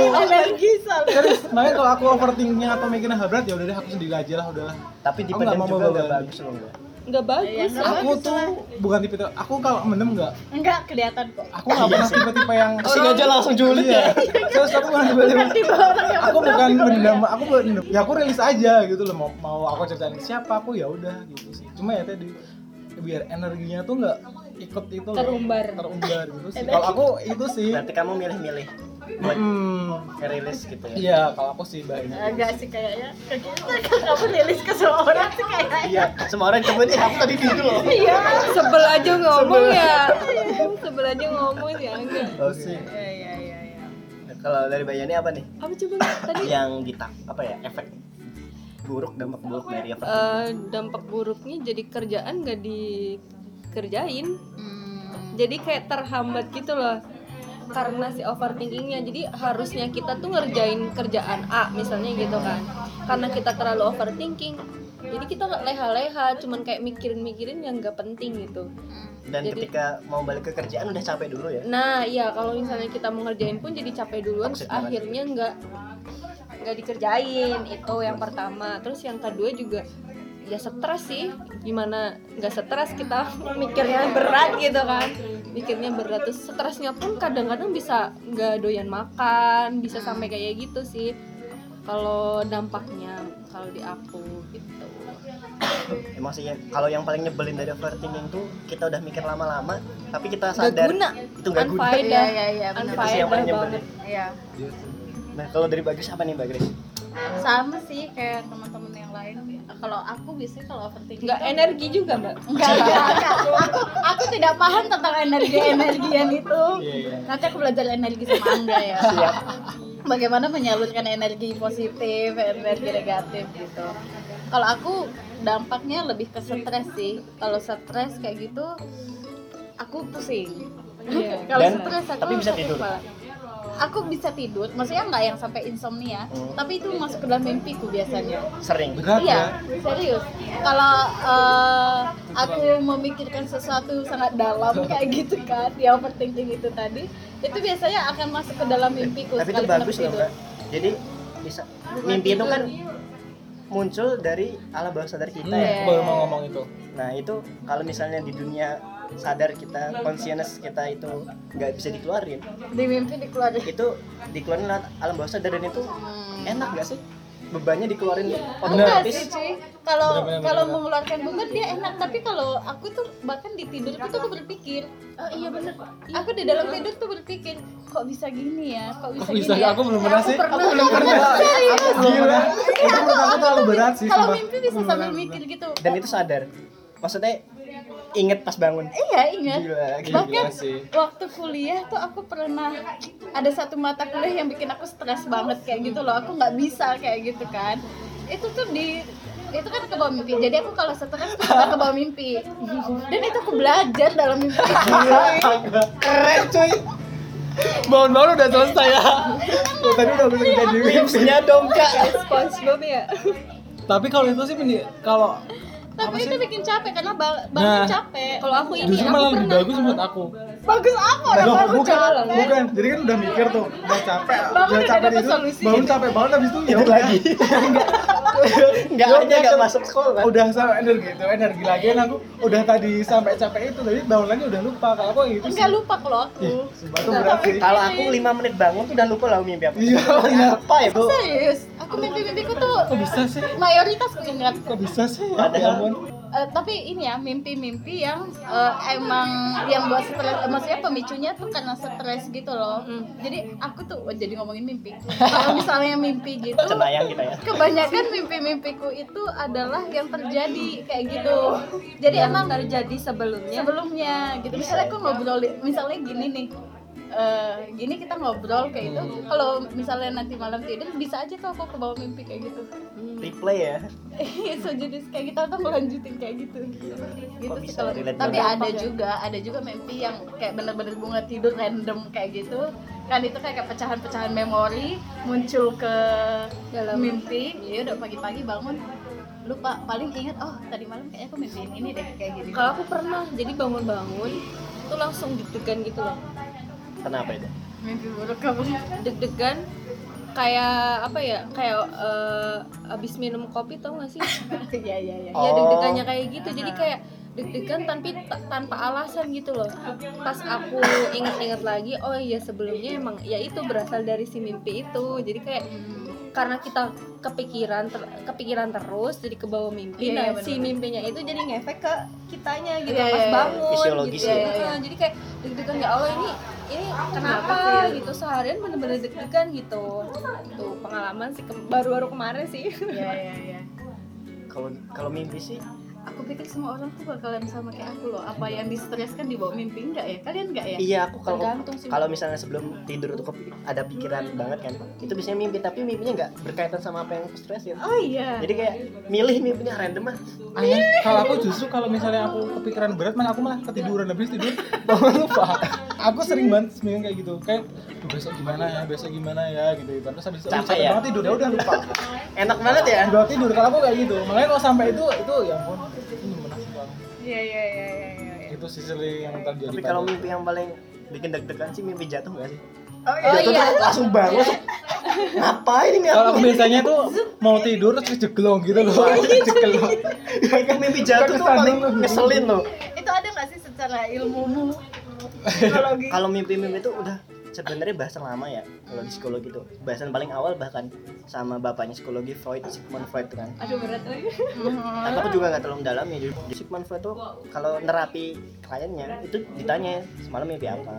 [1.12, 4.34] serius makanya kalau aku overthinking atau mikirnya hal berat ya udah deh aku sendiri aja
[4.40, 4.76] lah udahlah.
[5.04, 6.08] Tapi mau juga bawa.
[6.08, 7.72] bagus loh nggak bagus.
[7.72, 8.36] Iya, aku tuh
[8.84, 10.32] bukan tipe aku kalau mendem nggak.
[10.52, 11.46] Enggak kelihatan kok.
[11.56, 14.12] Aku nggak pernah tipe-tipe yang Sini aja langsung julid iya.
[14.12, 14.48] ya.
[14.52, 15.74] Terus aku bukan tipe-tipe
[16.20, 19.88] aku bukan mendem aku bukan mendem ya aku rilis aja gitu loh mau mau aku
[19.88, 21.66] ceritain siapa aku ya udah gitu sih.
[21.74, 22.28] Cuma ya tadi
[22.98, 24.18] biar energinya tuh nggak
[24.58, 25.66] ikut itu loh, Terumbar.
[25.70, 26.66] terumbar gitu sih.
[26.66, 27.70] Kalau aku itu sih.
[27.70, 29.88] Berarti kamu milih-milih hmm,
[30.20, 30.96] ngerilis gitu ya?
[30.96, 32.12] Iya kalau aku sih banyak.
[32.12, 33.08] Enggak sih kayaknya.
[33.28, 35.80] Kita kan kamu rilis ke semua orang sih kayaknya.
[35.88, 37.80] Iya semua orang coba eh aku tadi gitu loh.
[37.84, 38.16] Iya.
[38.52, 39.96] Sebel aja ngomong ya.
[40.78, 42.28] Sebel aja ngomong ya enggak.
[42.38, 43.84] Oke iya iya iya iya.
[44.38, 45.44] Kalau dari Bayani apa nih?
[45.58, 45.94] Apa coba
[46.28, 46.42] tadi?
[46.46, 47.86] Yang ditak apa ya efek
[48.88, 54.26] buruk dampak buruk dari apa Eh, dampak buruknya jadi kerjaan nggak dikerjain.
[54.32, 55.36] Hmm.
[55.38, 56.98] jadi kayak terhambat gitu loh
[57.70, 59.04] karena si overthinkingnya.
[59.04, 62.60] Jadi harusnya kita tuh ngerjain kerjaan A misalnya gitu kan.
[63.04, 64.56] Karena kita terlalu overthinking
[64.98, 68.66] jadi kita nggak leha-leha cuman kayak mikirin-mikirin yang nggak penting gitu.
[69.28, 71.62] Dan jadi- ketika mau balik ke kerjaan udah capek dulu ya?
[71.64, 75.54] Nah iya kalau misalnya kita mau ngerjain pun jadi capek duluan terus akhirnya nggak
[76.66, 77.60] nggak dikerjain.
[77.70, 78.82] Itu yang pertama.
[78.82, 79.86] Terus yang kedua juga
[80.48, 81.28] ya stres sih
[81.60, 83.28] gimana nggak stres kita
[83.60, 85.08] mikirnya berat gitu kan.
[85.52, 91.12] Mikirnya berat terus stresnya pun kadang-kadang bisa nggak doyan makan bisa sampai kayak gitu sih.
[91.88, 93.16] Kalau dampaknya
[93.48, 94.86] kalau di aku gitu.
[96.20, 99.80] Emang sih ya, kalau yang paling nyebelin dari overthinking tuh kita udah mikir lama-lama
[100.12, 101.16] tapi kita sadar guna.
[101.16, 101.88] itu nggak guna.
[101.96, 102.92] Iya iya iya benar.
[102.92, 103.72] Itu sih yang paling nyebelin.
[103.72, 104.26] banget iya.
[105.32, 106.68] Nah kalau dari Bagus apa nih Mbak Grace
[107.42, 108.87] sama sih kayak teman-teman
[109.18, 109.34] lain
[109.78, 113.36] kalau aku biasanya kalau overthinking nggak energi juga mbak Enggak, enggak, enggak.
[113.68, 116.62] Aku, aku tidak paham tentang energi-energian itu.
[116.80, 117.14] Iya, iya.
[117.26, 118.98] Nanti aku belajar energi sama Angga ya.
[120.02, 123.86] Bagaimana menyalurkan energi positif, energi negatif gitu.
[124.48, 124.92] Kalau aku
[125.40, 127.20] dampaknya lebih ke stres sih.
[127.36, 128.66] Kalau stres kayak gitu,
[129.76, 130.72] aku pusing.
[131.04, 131.44] Iya.
[131.46, 132.76] Kalau Dan- stres aku tapi bisa tidur?
[132.80, 132.98] kepala.
[133.80, 136.50] Aku bisa tidur, maksudnya nggak yang sampai insomnia, Hmm.
[136.52, 138.38] tapi itu masuk ke dalam mimpiku biasanya.
[138.58, 139.42] sering berat ya Iya,
[139.80, 140.22] serius.
[140.58, 142.00] Kalau eh,
[142.34, 147.06] aku memikirkan sesuatu sangat dalam kayak gitu kan, ya overthinking itu tadi,
[147.38, 149.34] itu biasanya akan masuk ke dalam mimpiku.
[149.36, 150.10] tapi itu bagus loh.
[150.10, 150.30] Mbak
[150.68, 150.90] jadi
[151.38, 151.62] bisa
[152.02, 152.62] mimpi itu kan
[153.68, 155.84] muncul dari alam bawah sadar kita Hmm, ya Iya.
[155.84, 156.62] baru mau ngomong itu
[156.92, 158.80] nah itu kalau misalnya di dunia
[159.16, 161.08] sadar kita consciousness kita itu
[161.50, 163.62] nggak bisa dikeluarin Di mimpi dikeluarin.
[163.62, 163.86] itu
[164.30, 166.44] dikeluarin lewat alam bawah sadar dan itu Hmm.
[166.46, 166.98] enak gak sih
[167.48, 169.16] bebannya dikeluarin Enggak otomatis.
[169.80, 174.36] Kalau kalau mengeluarkan beban dia enak, tapi kalau aku tuh bahkan di tidurku tuh aku
[174.36, 174.84] berpikir,
[175.16, 175.72] oh iya bener.
[176.12, 177.56] Aku di dalam tidur tuh berpikir,
[177.88, 178.92] kok bisa gini ya?
[178.92, 179.48] Kok bisa, Kok bisa?
[179.50, 179.72] gini ya?
[179.72, 180.36] Aku belum pernah sih.
[180.36, 181.16] Aku belum pernah.
[181.72, 182.42] Aku belum pernah.
[182.76, 184.06] Itu menurut aku terlalu berat sih.
[184.06, 185.68] Kalau mimpi bisa sambil mikir gitu.
[185.74, 186.42] dan itu sadar
[186.98, 187.32] maksudnya
[188.10, 189.60] inget pas bangun Iya, ingat.
[189.62, 190.76] gila Gila Bahkan sih.
[190.90, 192.72] waktu kuliah tuh aku pernah
[193.30, 196.16] ada satu mata kuliah yang bikin aku stres banget kayak gitu loh.
[196.16, 197.76] Aku nggak bisa kayak gitu kan.
[198.26, 199.04] Itu tuh di
[199.48, 200.36] itu kan ke bawah mimpi.
[200.36, 202.40] Jadi aku kalau stres tuh suka ke bawah mimpi.
[203.06, 204.56] Dan itu aku belajar dalam mimpi.
[205.98, 206.72] keren cuy
[207.84, 209.02] Bangun-bangun udah selesai ya.
[209.80, 210.92] Oh, tadi udah bisa jadi mimpi.
[210.94, 211.90] tipsnya dong kak
[212.22, 213.02] SpongeBob ya
[213.82, 214.54] Tapi kalau itu sih
[215.00, 215.40] kalau
[215.98, 217.88] Tapi apa itu bikin capek karena ba- bangun Nah.
[217.88, 218.34] capek.
[218.38, 220.22] kalau aku ini Justru aku malah lebih pernah bagus menurut aku.
[220.60, 222.22] Bagus apa orang Loh, bangun bukan, capek?
[222.38, 222.62] bukan.
[222.70, 225.64] Jadi kan udah mikir tuh, udah capek, Bangun udah capek itu, solusi.
[225.64, 227.16] bangun capek banget habis itu ya lagi.
[228.92, 229.60] nggak Ya aja udah, nggak kan.
[229.60, 233.80] masuk sekolah Udah sama energi itu, energi lagi kan aku udah tadi sampai capek itu,
[233.80, 234.88] tadi bangun lagi udah lupa.
[234.94, 235.50] Kalau aku gitu sih.
[235.52, 236.46] Enggak lupa kalau aku.
[237.58, 240.02] Kalau aku lima menit bangun tuh udah lupa lah mimpi apa Iya,
[240.54, 243.42] apa ya bu Serius, aku mimpi-mimpiku tuh Kok bisa sih?
[243.56, 244.54] mayoritas aku ingat.
[244.60, 245.26] Kok bisa sih?
[245.28, 249.28] Ya Eh, tapi ini ya mimpi-mimpi yang eh, emang
[249.72, 252.84] yang buat stres, maksudnya pemicunya tuh karena stres gitu loh.
[252.84, 253.08] Hmm.
[253.24, 254.92] Jadi aku tuh oh, jadi ngomongin mimpi.
[255.16, 261.38] Kalau misalnya mimpi gitu, cenayang kita ya kebanyakan mimpi-mimpiku itu adalah yang terjadi kayak gitu.
[261.96, 264.54] Jadi yang emang terjadi sebelumnya sebelumnya gitu.
[264.60, 266.48] Misalnya aku ngobrol, misalnya gini nih.
[267.10, 269.02] Eh, gini kita ngobrol kayak gitu.
[269.24, 272.62] Kalau misalnya nanti malam tidur bisa aja tuh aku ke bawah mimpi kayak gitu.
[273.18, 273.76] replay ya?
[274.62, 275.38] So jadi kayak gitu.
[275.42, 276.58] Atau melanjutin kayak gitu.
[276.70, 276.94] Gitu
[277.44, 281.20] Kok sih bisa kalau relate tapi ada juga ada juga mimpi yang kayak bener-bener bunga
[281.26, 282.70] tidur random kayak gitu.
[283.08, 285.94] Kan itu kayak pecahan-pecahan memori muncul ke
[286.70, 287.56] Dalam- mimpi.
[287.64, 288.76] Ya udah pagi-pagi bangun
[289.48, 289.80] lupa.
[289.82, 293.24] Paling ingat oh tadi malam kayaknya aku mimpiin ini deh kayak gini kalau aku pernah
[293.32, 294.32] jadi bangun-bangun
[294.88, 296.16] tuh langsung deg-degan gitu loh
[297.00, 297.48] Kenapa itu?
[297.78, 298.66] mimpi buruk kamu
[299.00, 299.62] deg-degan
[300.34, 302.56] kayak apa ya kayak eh,
[302.90, 304.18] abis minum kopi tau gak sih
[304.76, 305.54] iya iya iya ya Oh.
[305.54, 306.98] deg-degannya kayak gitu jadi kayak
[307.34, 308.10] deg-degan tanpa
[308.48, 309.70] tanpa alasan gitu loh
[310.18, 310.82] pas aku
[311.12, 315.64] inget-inget lagi oh iya sebelumnya emang ya itu berasal dari si mimpi itu jadi kayak
[316.30, 320.44] karena kita kepikiran ter- kepikiran terus jadi ke bawah mimpi Iya, nah bener.
[320.44, 321.94] si mimpinya itu jadi ngefek ke
[322.28, 323.32] kitanya gitu Iya, pas iya, iya.
[323.32, 324.34] bangun gitu ya.
[324.36, 324.66] ya.
[324.68, 326.30] Nah, jadi kayak deg-degan ya Allah ini
[326.68, 328.10] ini kenapa gitu?
[328.12, 330.08] Seharian bener-bener deg-degan gitu.
[330.48, 332.68] Itu pengalaman sih baru-baru kemarin sih.
[332.72, 333.60] Iya iya iya.
[334.48, 335.58] Kalau kalau mimpi sih
[336.18, 338.22] aku pikir semua orang tuh bakalan sama kayak aku loh.
[338.26, 339.86] Apa yang distreskan dibawa mimpi?
[339.86, 340.18] Enggak ya?
[340.26, 340.78] Kalian enggak ya?
[340.82, 341.46] Iya aku kalau
[341.86, 343.30] kalau misalnya sebelum tidur tuh
[343.62, 347.38] ada pikiran banget kan itu biasanya mimpi tapi mimpinya nggak berkaitan sama apa yang aku
[347.38, 348.42] stresin oh iya.
[348.42, 348.74] Jadi kayak
[349.06, 350.16] milih mimpinya random ah
[350.58, 350.82] aneh.
[351.06, 354.10] Kalau aku justru kalau misalnya aku kepikiran berat malah aku malah ketiduran.
[354.10, 354.50] Habis tidur
[354.90, 355.54] bangun lupa
[355.98, 357.32] aku sering banget seminggu kayak gitu.
[357.42, 357.62] Kayak
[357.98, 358.80] "Duh, besok gimana ya?
[358.86, 359.66] Besok gimana ya?
[359.74, 360.08] Gitu gitu.
[360.08, 360.90] Terus habis itu Capek ya?
[360.94, 361.22] banget tidur.
[361.22, 361.74] Ya udah lupa.
[362.38, 363.00] Enak banget ya?
[363.10, 363.50] Udah tidur.
[363.50, 364.16] Kalau aku kayak gitu.
[364.24, 365.78] Makanya kalau sampai itu itu ya ampun
[367.28, 370.68] iya iya iya iya iya itu sih sering yang terjadi tapi kalau mimpi yang paling
[371.12, 372.60] bikin deg-degan sih mimpi jatuh gak sih?
[373.08, 373.72] Oh Oh jatuh iya.
[373.72, 374.44] tuh langsung bangun.
[375.40, 376.08] Ngapain ini?
[376.12, 376.98] Kalau aku biasanya tuh
[377.40, 378.92] mau tidur terus jeglong gitu loh.
[379.48, 379.92] Jeglong.
[380.68, 382.62] Kan mimpi jatuh tuh paling ngeselin loh.
[382.92, 384.76] Itu ada nggak sih secara ilmumu?
[386.12, 387.16] Kalau mimpi-mimpi itu udah
[387.52, 390.92] sebenarnya bahasan lama ya kalau di psikologi itu bahasan paling awal bahkan
[391.28, 393.52] sama bapaknya psikologi Freud Sigmund Freud kan.
[393.60, 394.28] Aduh berat lagi.
[394.32, 397.14] Tapi aku juga nggak terlalu dalam ya jadi Sigmund Freud tuh
[397.52, 400.92] kalau nerapi kliennya itu ditanya semalam mimpi apa?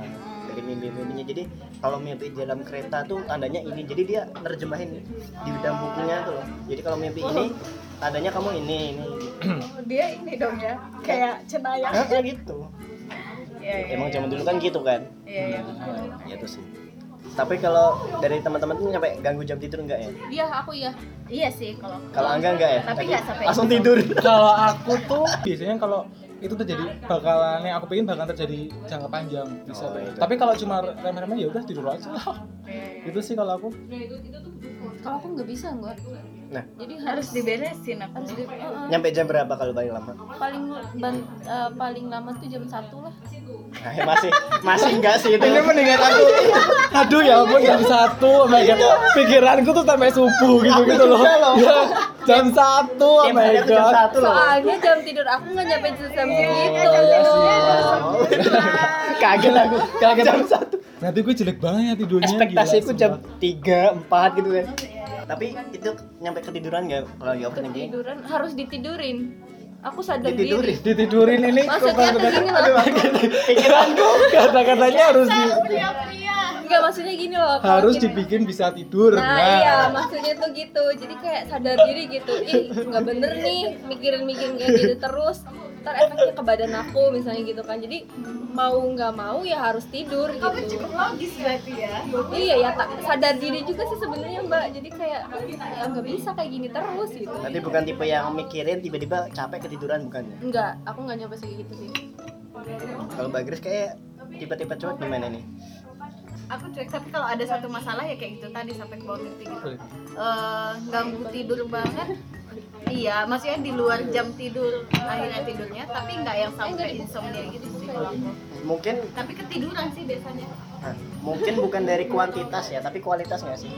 [0.49, 1.23] Dari mimpi-mimpinya.
[1.25, 1.43] Jadi
[1.79, 3.81] kalau mimpi di dalam kereta tuh tandanya ini.
[3.85, 5.01] Jadi dia nerjemahin
[5.45, 6.33] di dalam bukunya tuh.
[6.37, 7.45] Loh jadi kalau mimpi ini
[8.01, 9.05] tandanya kamu ini ini.
[9.85, 11.93] Dia ini dong ya kayak cenayang.
[11.93, 12.69] Nah, kayak gitu
[13.69, 15.01] iya iya emang zaman dulu kan gitu kan?
[15.29, 15.59] Iya iya.
[16.25, 16.63] Ya itu sih.
[17.37, 20.09] Tapi kalau dari teman-teman tuh nyampe ganggu jam tidur enggak ya?
[20.27, 20.91] Iya aku ya
[21.29, 22.81] iya sih kalau kalau enggak enggak ya?
[22.83, 23.73] Tapi nggak sampai langsung itu.
[23.77, 23.97] tidur.
[24.17, 25.99] Kalau aku tuh biasanya kalau
[26.39, 29.91] itu terjadi bakalan yang aku pengen bakal terjadi jangka panjang bisa.
[29.91, 30.15] Oh, itu.
[30.15, 32.09] tapi kalau cuma remeh-remeh ya udah tidur aja.
[32.09, 32.39] Lah
[33.05, 33.69] itu sih kalau aku.
[34.99, 35.95] Kalau aku nggak bisa nggak
[36.49, 36.65] nah.
[36.81, 38.13] Jadi harus diberesin aku.
[38.19, 38.43] Harus di,
[38.89, 40.11] nyampe jam berapa kalau paling lama?
[40.35, 40.63] Paling
[40.97, 43.13] ban- eh, paling lama tuh jam satu lah
[43.79, 45.41] nah, ya masih masih enggak sih itu.
[45.41, 46.21] Ini mendingan aku
[46.89, 48.79] aduh ya ampun jam satu oh my god
[49.13, 51.21] pikiranku tuh sampai subuh gitu gitu loh.
[51.55, 51.77] ya
[52.23, 53.93] jam satu oh Tiap my aku jam god.
[53.93, 54.31] satu loh.
[54.31, 56.89] Soalnya jam tidur aku nggak nyampe jam segitu.
[56.99, 57.41] iya sih.
[59.17, 60.25] kaget aku Kaget.
[60.25, 60.75] jam satu.
[60.99, 64.65] Nanti gue jelek banget ya tidurnya ekspektasiku gila, jam tiga empat gitu kan
[65.29, 69.17] tapi itu nyampe ketiduran nggak kalau lagi overthinking tiduran harus ditidurin
[69.79, 70.75] aku sadar Ditidurin?
[70.75, 72.83] diri ditidurin ini maksudnya tuh gini loh
[73.47, 75.43] pikiranku kata-katanya harus di,
[76.69, 80.85] Enggak maksudnya gini loh harus dibikin bisa tidur Nah, iya, maksudnya tuh gitu.
[81.01, 82.33] Jadi kayak sadar diri gitu.
[82.45, 85.41] Ih, nggak bener nih mikirin-mikirin kayak gitu terus.
[85.79, 87.77] Ntar efeknya ke badan aku misalnya gitu kan.
[87.77, 87.97] Jadi
[88.49, 90.47] mau nggak mau ya harus tidur gitu.
[90.89, 91.95] logis berarti ya
[92.29, 94.65] Iya ya tak sadar diri juga sih sebenarnya Mbak.
[94.71, 97.31] Jadi kayak ya nggak bisa kayak gini terus gitu.
[97.33, 101.49] nanti bukan tipe yang mikirin tiba-tiba capek ketiduran bukan ya Enggak, aku nggak nyoba sih
[101.55, 101.89] gitu sih.
[103.09, 103.89] kalau Mbak Grace kayak
[104.31, 105.43] tipe-tipe cowok gimana nih
[106.47, 109.45] aku cuek tapi kalau ada satu masalah ya kayak gitu tadi sampai ke bawah mimpi
[109.45, 109.69] gitu
[110.11, 112.09] Eh, ganggu tidur banget
[112.87, 117.87] iya maksudnya di luar jam tidur akhirnya tidurnya tapi nggak yang sampai insomnia gitu sih
[117.91, 118.29] kalau aku.
[118.63, 120.47] Mungkin tapi ketiduran sih biasanya.
[120.79, 123.71] Nah, mungkin bukan dari kuantitas ya tapi kualitas nggak sih?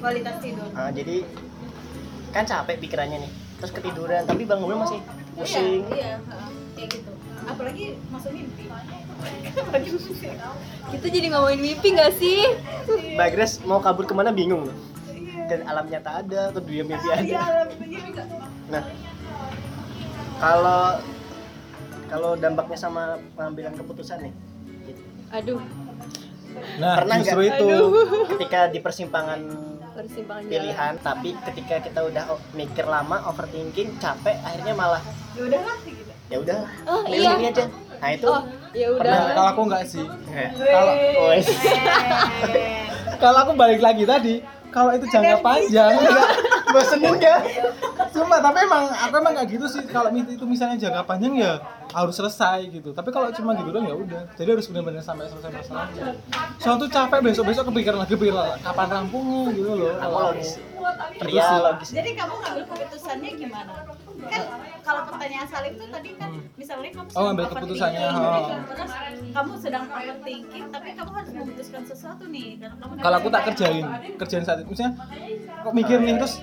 [0.00, 0.68] Kualitas tidur.
[0.76, 1.24] Nah, jadi
[2.32, 5.00] kan capek pikirannya nih terus ketiduran tapi bangunnya masih
[5.34, 5.82] pusing.
[5.96, 7.10] iya iya heeh, kayak gitu.
[7.48, 8.64] Apalagi masuk mimpi.
[9.56, 10.28] Apalagi mimpi.
[10.94, 12.40] Kita jadi ngomongin mimpi nggak sih?
[13.16, 14.68] Mbak Grace mau kabur ke mana bingung?
[14.68, 14.76] loh
[15.48, 18.22] dan alam nyata ada atau dunia mimpi Iya, ada juga.
[18.68, 18.82] nah
[20.38, 20.82] kalau
[22.06, 24.34] kalau dampaknya sama pengambilan keputusan nih
[25.30, 25.60] Aduh,
[26.78, 27.52] nah Pernah justru nggak?
[27.54, 27.68] itu
[28.30, 29.40] ketika di persimpangan
[29.92, 30.52] persimpangan jalan.
[30.54, 36.36] pilihan tapi ketika kita udah mikir lama overthinking capek akhirnya malah ya udahlah gitu ya
[36.38, 37.32] udah Oh, iya.
[37.34, 37.64] ini aja
[37.98, 39.12] nah itu Oh, ya udah.
[39.28, 40.04] Kalau aku nggak sih
[40.54, 40.92] kalau
[41.26, 41.46] wes.
[43.18, 44.34] Kalau aku balik lagi tadi
[44.68, 46.28] kalau itu jangka panjang enggak
[46.68, 47.40] bosenin gak?
[48.12, 51.52] Sumpah, tapi emang aku emang gak gitu sih kalau itu misalnya jangka panjang ya
[51.92, 52.92] harus selesai gitu.
[52.92, 54.22] Tapi kalau cuma gitu doang ya udah.
[54.36, 56.04] Jadi harus benar-benar sampai selesai masalahnya.
[56.60, 59.94] Soalnya tuh capek besok-besok kepikiran lagi pikir kapan rampungnya gitu loh.
[59.96, 60.50] aku logis
[60.96, 63.72] logis Jadi kamu ngambil keputusannya gimana?
[64.18, 64.42] Kan
[64.82, 68.50] kalau pertanyaan Salim tuh tadi kan misalnya kamu Oh, overthinking, keputusannya, oh.
[68.68, 68.92] terus
[69.32, 72.48] kamu sedang overthinking, tapi kamu harus memutuskan sesuatu nih.
[72.58, 73.84] Dan kamu kalau aku tak kerjain
[74.18, 74.92] kerjain saat itu misalnya
[75.58, 76.34] kok mikir nih terus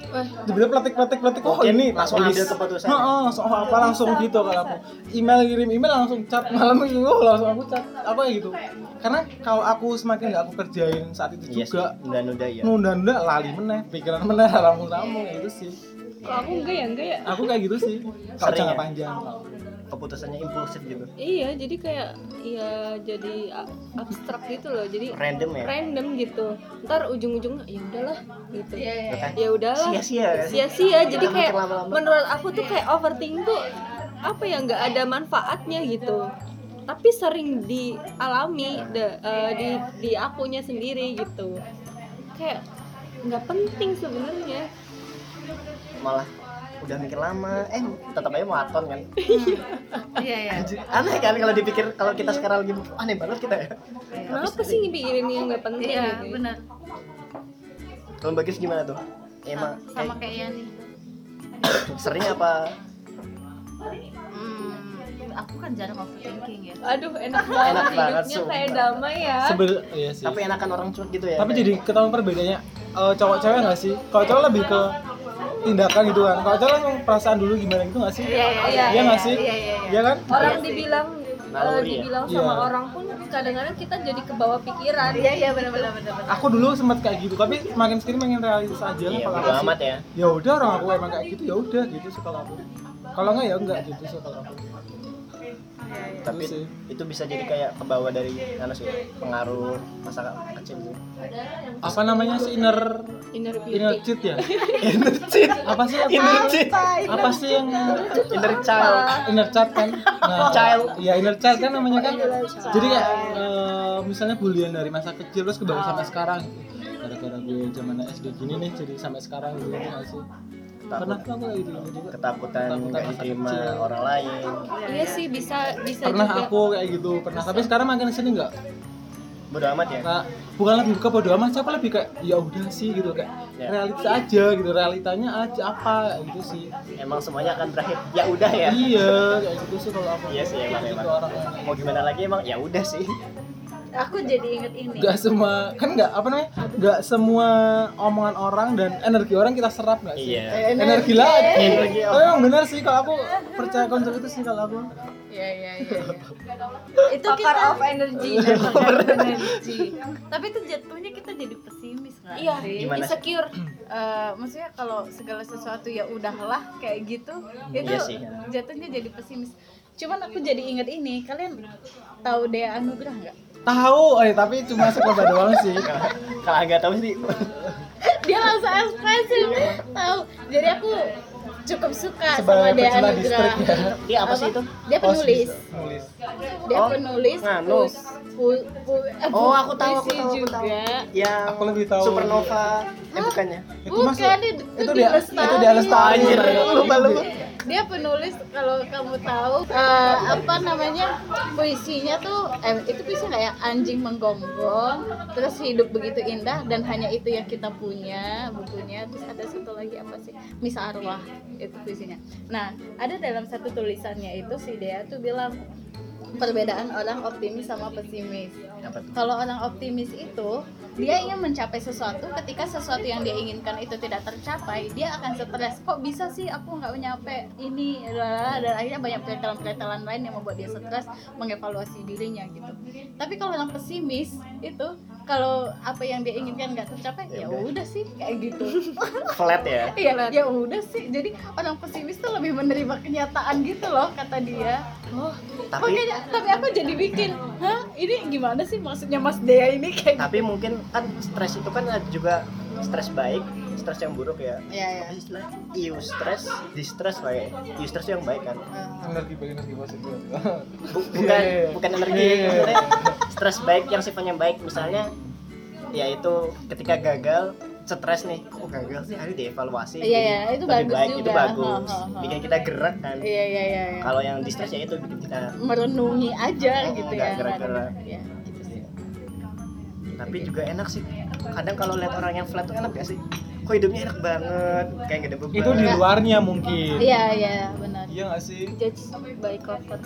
[0.48, 2.88] tiba-tiba peletik peletik peletik oh ini langsung ambil keputusan.
[2.88, 4.76] Heeh, langsung oh, apa langsung gitu kalau aku.
[5.16, 8.50] Email kirim email langsung chat malam itu oh, langsung aku chat apa ya gitu.
[9.00, 12.62] Karena kalau aku semakin nggak aku kerjain saat itu iya juga nunda-nunda ya.
[12.68, 15.72] nunda-nunda lali meneh pikiran meneh ramu-ramu itu sih
[16.20, 17.20] Kalau aku enggak ya enggak ya.
[17.24, 17.96] aku kayak gitu sih
[18.36, 18.78] kalau jangka ya?
[18.78, 19.14] panjang
[19.86, 22.10] keputusannya impulsif gitu Iya, jadi kayak
[22.42, 22.70] ya
[23.00, 23.54] jadi
[23.96, 24.86] abstrak gitu loh.
[24.86, 26.48] Jadi random ya random gitu.
[26.82, 28.18] Ntar ujung-ujungnya ya udahlah
[28.50, 28.74] gitu.
[28.76, 29.14] Iya, iya.
[29.16, 29.32] Kan?
[29.38, 29.88] Ya udahlah.
[29.88, 30.48] sia-sia kan?
[30.50, 31.00] Sia-sia.
[31.06, 31.54] Jadi kayak
[31.88, 33.62] menurut aku tuh kayak overthinking tuh
[34.20, 36.34] apa ya nggak ada manfaatnya gitu.
[36.86, 39.70] Tapi sering dialami da- eh, di
[40.02, 41.62] di akunya sendiri gitu.
[42.36, 42.66] Kayak
[43.26, 44.70] nggak penting sebenarnya.
[46.00, 46.26] malah
[46.78, 49.00] udah mikir lama eh tetap aja maraton kan
[50.18, 50.52] Iya, iya.
[50.56, 53.68] Anjir, aneh kan kalau dipikir kalau kita sekarang lagi aneh banget kita ya
[54.12, 56.26] Kenapa sih ngepikirin yang nggak penting Iya, gitu?
[56.32, 56.58] benar.
[58.18, 58.98] kalau bagus gimana tuh
[59.44, 60.64] emang Sama kayak Yani.
[61.64, 62.70] eh, sering apa
[63.76, 64.25] Hmm,
[65.36, 66.74] aku kan jarang overthinking ya.
[66.88, 68.52] Aduh, enak banget Enak banget, hidupnya sumpah.
[68.52, 69.38] kayak damai ya.
[69.46, 72.58] sebel iya sih tapi enakan orang cuek gitu ya tapi jadi ketahuan perbedaannya
[72.94, 74.80] eh, cowok cewek nggak sih kalau cowok lebih ke
[75.62, 79.02] tindakan gitu kan kalau cowok langsung perasaan dulu gimana gitu nggak sih Iya, iya, iya
[79.04, 79.78] nggak sih Iya, iya, iya.
[79.88, 81.08] iya kan Orang dibilang
[81.52, 81.80] ya?
[81.82, 82.54] dibilang sama Iya.
[82.62, 85.12] orang pun kadang-kadang kita jadi kebawa pikiran.
[85.14, 85.92] Iya, iya, benar benar
[86.26, 89.96] aku dulu sempat kayak gitu tapi makin sini makin realistis aja iya kalau amat ya
[90.16, 92.54] ya udah orang aku emang kayak gitu ya udah gitu sih kalau aku
[93.12, 94.54] kalau nggak ya enggak gitu sih kalau aku
[96.22, 96.64] tapi Itu sih.
[96.90, 100.96] itu bisa jadi kayak kebawa dari mana sih pengaruh masa kecil sih.
[101.80, 104.04] Apa namanya sih inner Inner inner beauty.
[104.06, 104.36] cheat ya?
[104.90, 105.50] Inner cheat.
[105.52, 106.70] Apa sih apa, Inner cheat.
[107.06, 107.28] apa?
[107.30, 107.68] Sih yang
[108.32, 108.96] inner child.
[109.28, 109.90] Inner child kan?
[110.18, 110.86] Nah, Child.
[110.98, 112.14] ya inner child kan namanya kan?
[112.48, 116.42] Jadi kayak eh, misalnya bulian dari masa kecil terus ke bawah sampai sekarang.
[116.42, 116.74] Gitu.
[117.06, 119.78] gara-gara gue zaman SD gini nih jadi sampai sekarang gitu
[120.10, 120.22] sih
[120.86, 122.10] pernah tuh aku kayak gitu juga.
[122.14, 123.74] ketakutan Ketakutan nggak diterima kecil.
[123.82, 124.46] orang lain.
[124.86, 126.42] Iya sih bisa bisa pernah juga.
[126.46, 127.42] aku kayak gitu pernah.
[127.44, 128.52] Tapi sekarang makin sini enggak
[129.46, 130.00] bodo amat ya?
[130.04, 130.22] Nah,
[130.60, 133.10] bukan lebih ke bodo amat sih aku lebih kayak ya udah sih gitu.
[133.16, 133.72] Kayak Ya.
[133.72, 136.64] realitas aja gitu realitanya aja apa gitu sih.
[137.00, 137.96] Emang semuanya akan berakhir.
[138.12, 138.70] Ya udah ya.
[138.76, 140.26] Iya kayak gitu sih kalau aku.
[140.36, 141.08] Iya sih, emang, gitu emang.
[141.08, 142.42] orangnya mau gimana lagi emang?
[142.44, 143.08] Ya udah sih
[143.98, 144.98] Aku jadi inget ini.
[144.98, 147.48] nggak semua kan nggak apa namanya nggak semua
[147.96, 152.42] omongan orang dan energi orang kita serap nggak sih iya energi lagi Energi tapi emang
[152.42, 153.14] benar sih kalau aku
[153.54, 154.80] percaya konsep itu sih kalau aku
[155.28, 156.00] Iya, iya, iya.
[157.20, 158.32] itu Pakar kita of energy.
[158.40, 159.92] Pakar energi.
[160.32, 162.76] Tapi itu jatuhnya kita jadi pesimis nggak Iya, sih?
[162.80, 163.00] Gimana?
[163.04, 163.48] insecure.
[163.86, 167.36] Eh, maksudnya kalau segala sesuatu ya udahlah kayak gitu
[167.70, 168.18] itu Iya sih.
[168.48, 169.52] jatuhnya jadi pesimis
[169.96, 171.56] cuman aku jadi inget ini kalian
[172.20, 175.76] tahu Dea Anugrah nggak tahu eh tapi cuma sekelebah doang sih.
[176.42, 177.14] Kalau agak tahu sih.
[178.22, 179.48] Dia langsung ekspresif
[179.92, 180.18] tahu.
[180.48, 180.90] Jadi aku
[181.66, 183.14] cukup suka sama sebagai Dea pecinta Anugrah.
[183.18, 183.76] distrik ya.
[184.06, 184.62] Dia apa sih itu?
[184.86, 185.50] Dia penulis.
[185.66, 186.04] penulis.
[186.66, 187.80] Dia Oh, penulis nganu.
[188.36, 190.66] pu- pu- eh, Oh, aku tahu, aku tahu, aku tahu.
[191.12, 192.04] yang Aku lebih tahu.
[192.04, 192.86] supernova.
[193.10, 193.60] Eh bukannya?
[193.82, 194.22] Itu masuk.
[194.22, 196.20] Bukan, itu, itu dia itu dia lestari.
[196.76, 197.22] Lupa, lupa.
[197.66, 201.18] Dia penulis kalau kamu tahu eh, apa namanya
[201.58, 203.54] puisinya tuh eh, itu puisi nggak ya?
[203.66, 209.10] Anjing menggonggong terus hidup begitu indah dan hanya itu yang kita punya bukunya.
[209.10, 210.34] Terus ada satu lagi apa sih?
[210.62, 211.22] Misa arwah
[211.58, 212.22] itu puisinya.
[212.54, 215.58] Nah ada dalam satu tulisannya itu si Dea tuh bilang
[216.36, 218.52] perbedaan orang optimis sama pesimis.
[219.14, 224.24] Kalau orang optimis itu dia ingin mencapai sesuatu ketika sesuatu yang dia inginkan itu tidak
[224.24, 225.84] tercapai dia akan stres.
[225.84, 228.08] Kok bisa sih aku nggak nyampe ini?
[228.10, 232.72] Dan akhirnya banyak peretelan-peretelan lain yang membuat dia stres mengevaluasi dirinya gitu.
[233.20, 234.34] Tapi kalau orang pesimis
[234.64, 234.88] itu
[235.26, 237.82] kalau apa yang dia inginkan nggak tercapai ya udah.
[237.84, 238.66] sih kayak gitu.
[239.38, 239.92] Flat ya?
[239.94, 241.10] Iya ya udah sih.
[241.10, 244.86] Jadi orang pesimis tuh lebih menerima kenyataan gitu loh kata dia.
[245.12, 245.34] Oh
[245.68, 247.32] tapi makanya tapi aku jadi bikin?
[247.58, 247.90] Hah?
[247.92, 252.06] Ini gimana sih maksudnya Mas Dea ini kayak tapi mungkin kan stres itu kan ada
[252.10, 252.46] juga
[252.80, 253.42] stres baik
[253.76, 254.58] stres yang buruk ya.
[254.68, 255.04] Iya, iya.
[255.06, 257.46] sih istilahnya eustress distress lah ya.
[257.78, 258.58] Eustress itu yang baik kan.
[259.06, 260.16] Energi bagi energi positif.
[260.90, 261.70] Bu- bukan Iya.
[261.70, 262.18] bukan energi.
[262.18, 262.50] Iya, iya.
[262.66, 262.76] maksudnya
[263.36, 264.64] stres baik yang sifatnya baik.
[264.64, 265.12] Misalnya
[265.92, 267.56] yaitu ketika gagal
[267.86, 269.16] stres nih kok gagal sih?
[269.16, 269.98] Harus dievaluasi.
[270.02, 271.34] Iya, jadi iya, itu lebih bagus baik, itu juga.
[271.38, 271.90] bagus.
[271.92, 272.20] Ha, ha, ha.
[272.26, 273.16] bikin kita gerak kan.
[273.22, 273.64] Iya iya iya
[273.94, 274.02] iya.
[274.02, 277.28] kalau yang distress ya itu bikin kita merenungi aja Oh, gitu ya.
[277.38, 277.92] gerak-gerak.
[278.02, 278.80] Iya, gitu sih.
[280.16, 281.04] tapi juga enak sih.
[281.46, 283.20] Kadang kalau lihat orang yang flat tuh enak gak sih?
[283.66, 285.58] Kok hidupnya enak banget kayak gak ada beban.
[285.62, 286.96] Itu di luarnya mungkin.
[286.98, 288.06] Iya iya benar.
[288.10, 288.64] Iya nggak sih?
[288.82, 289.02] Judge
[289.38, 290.00] by cover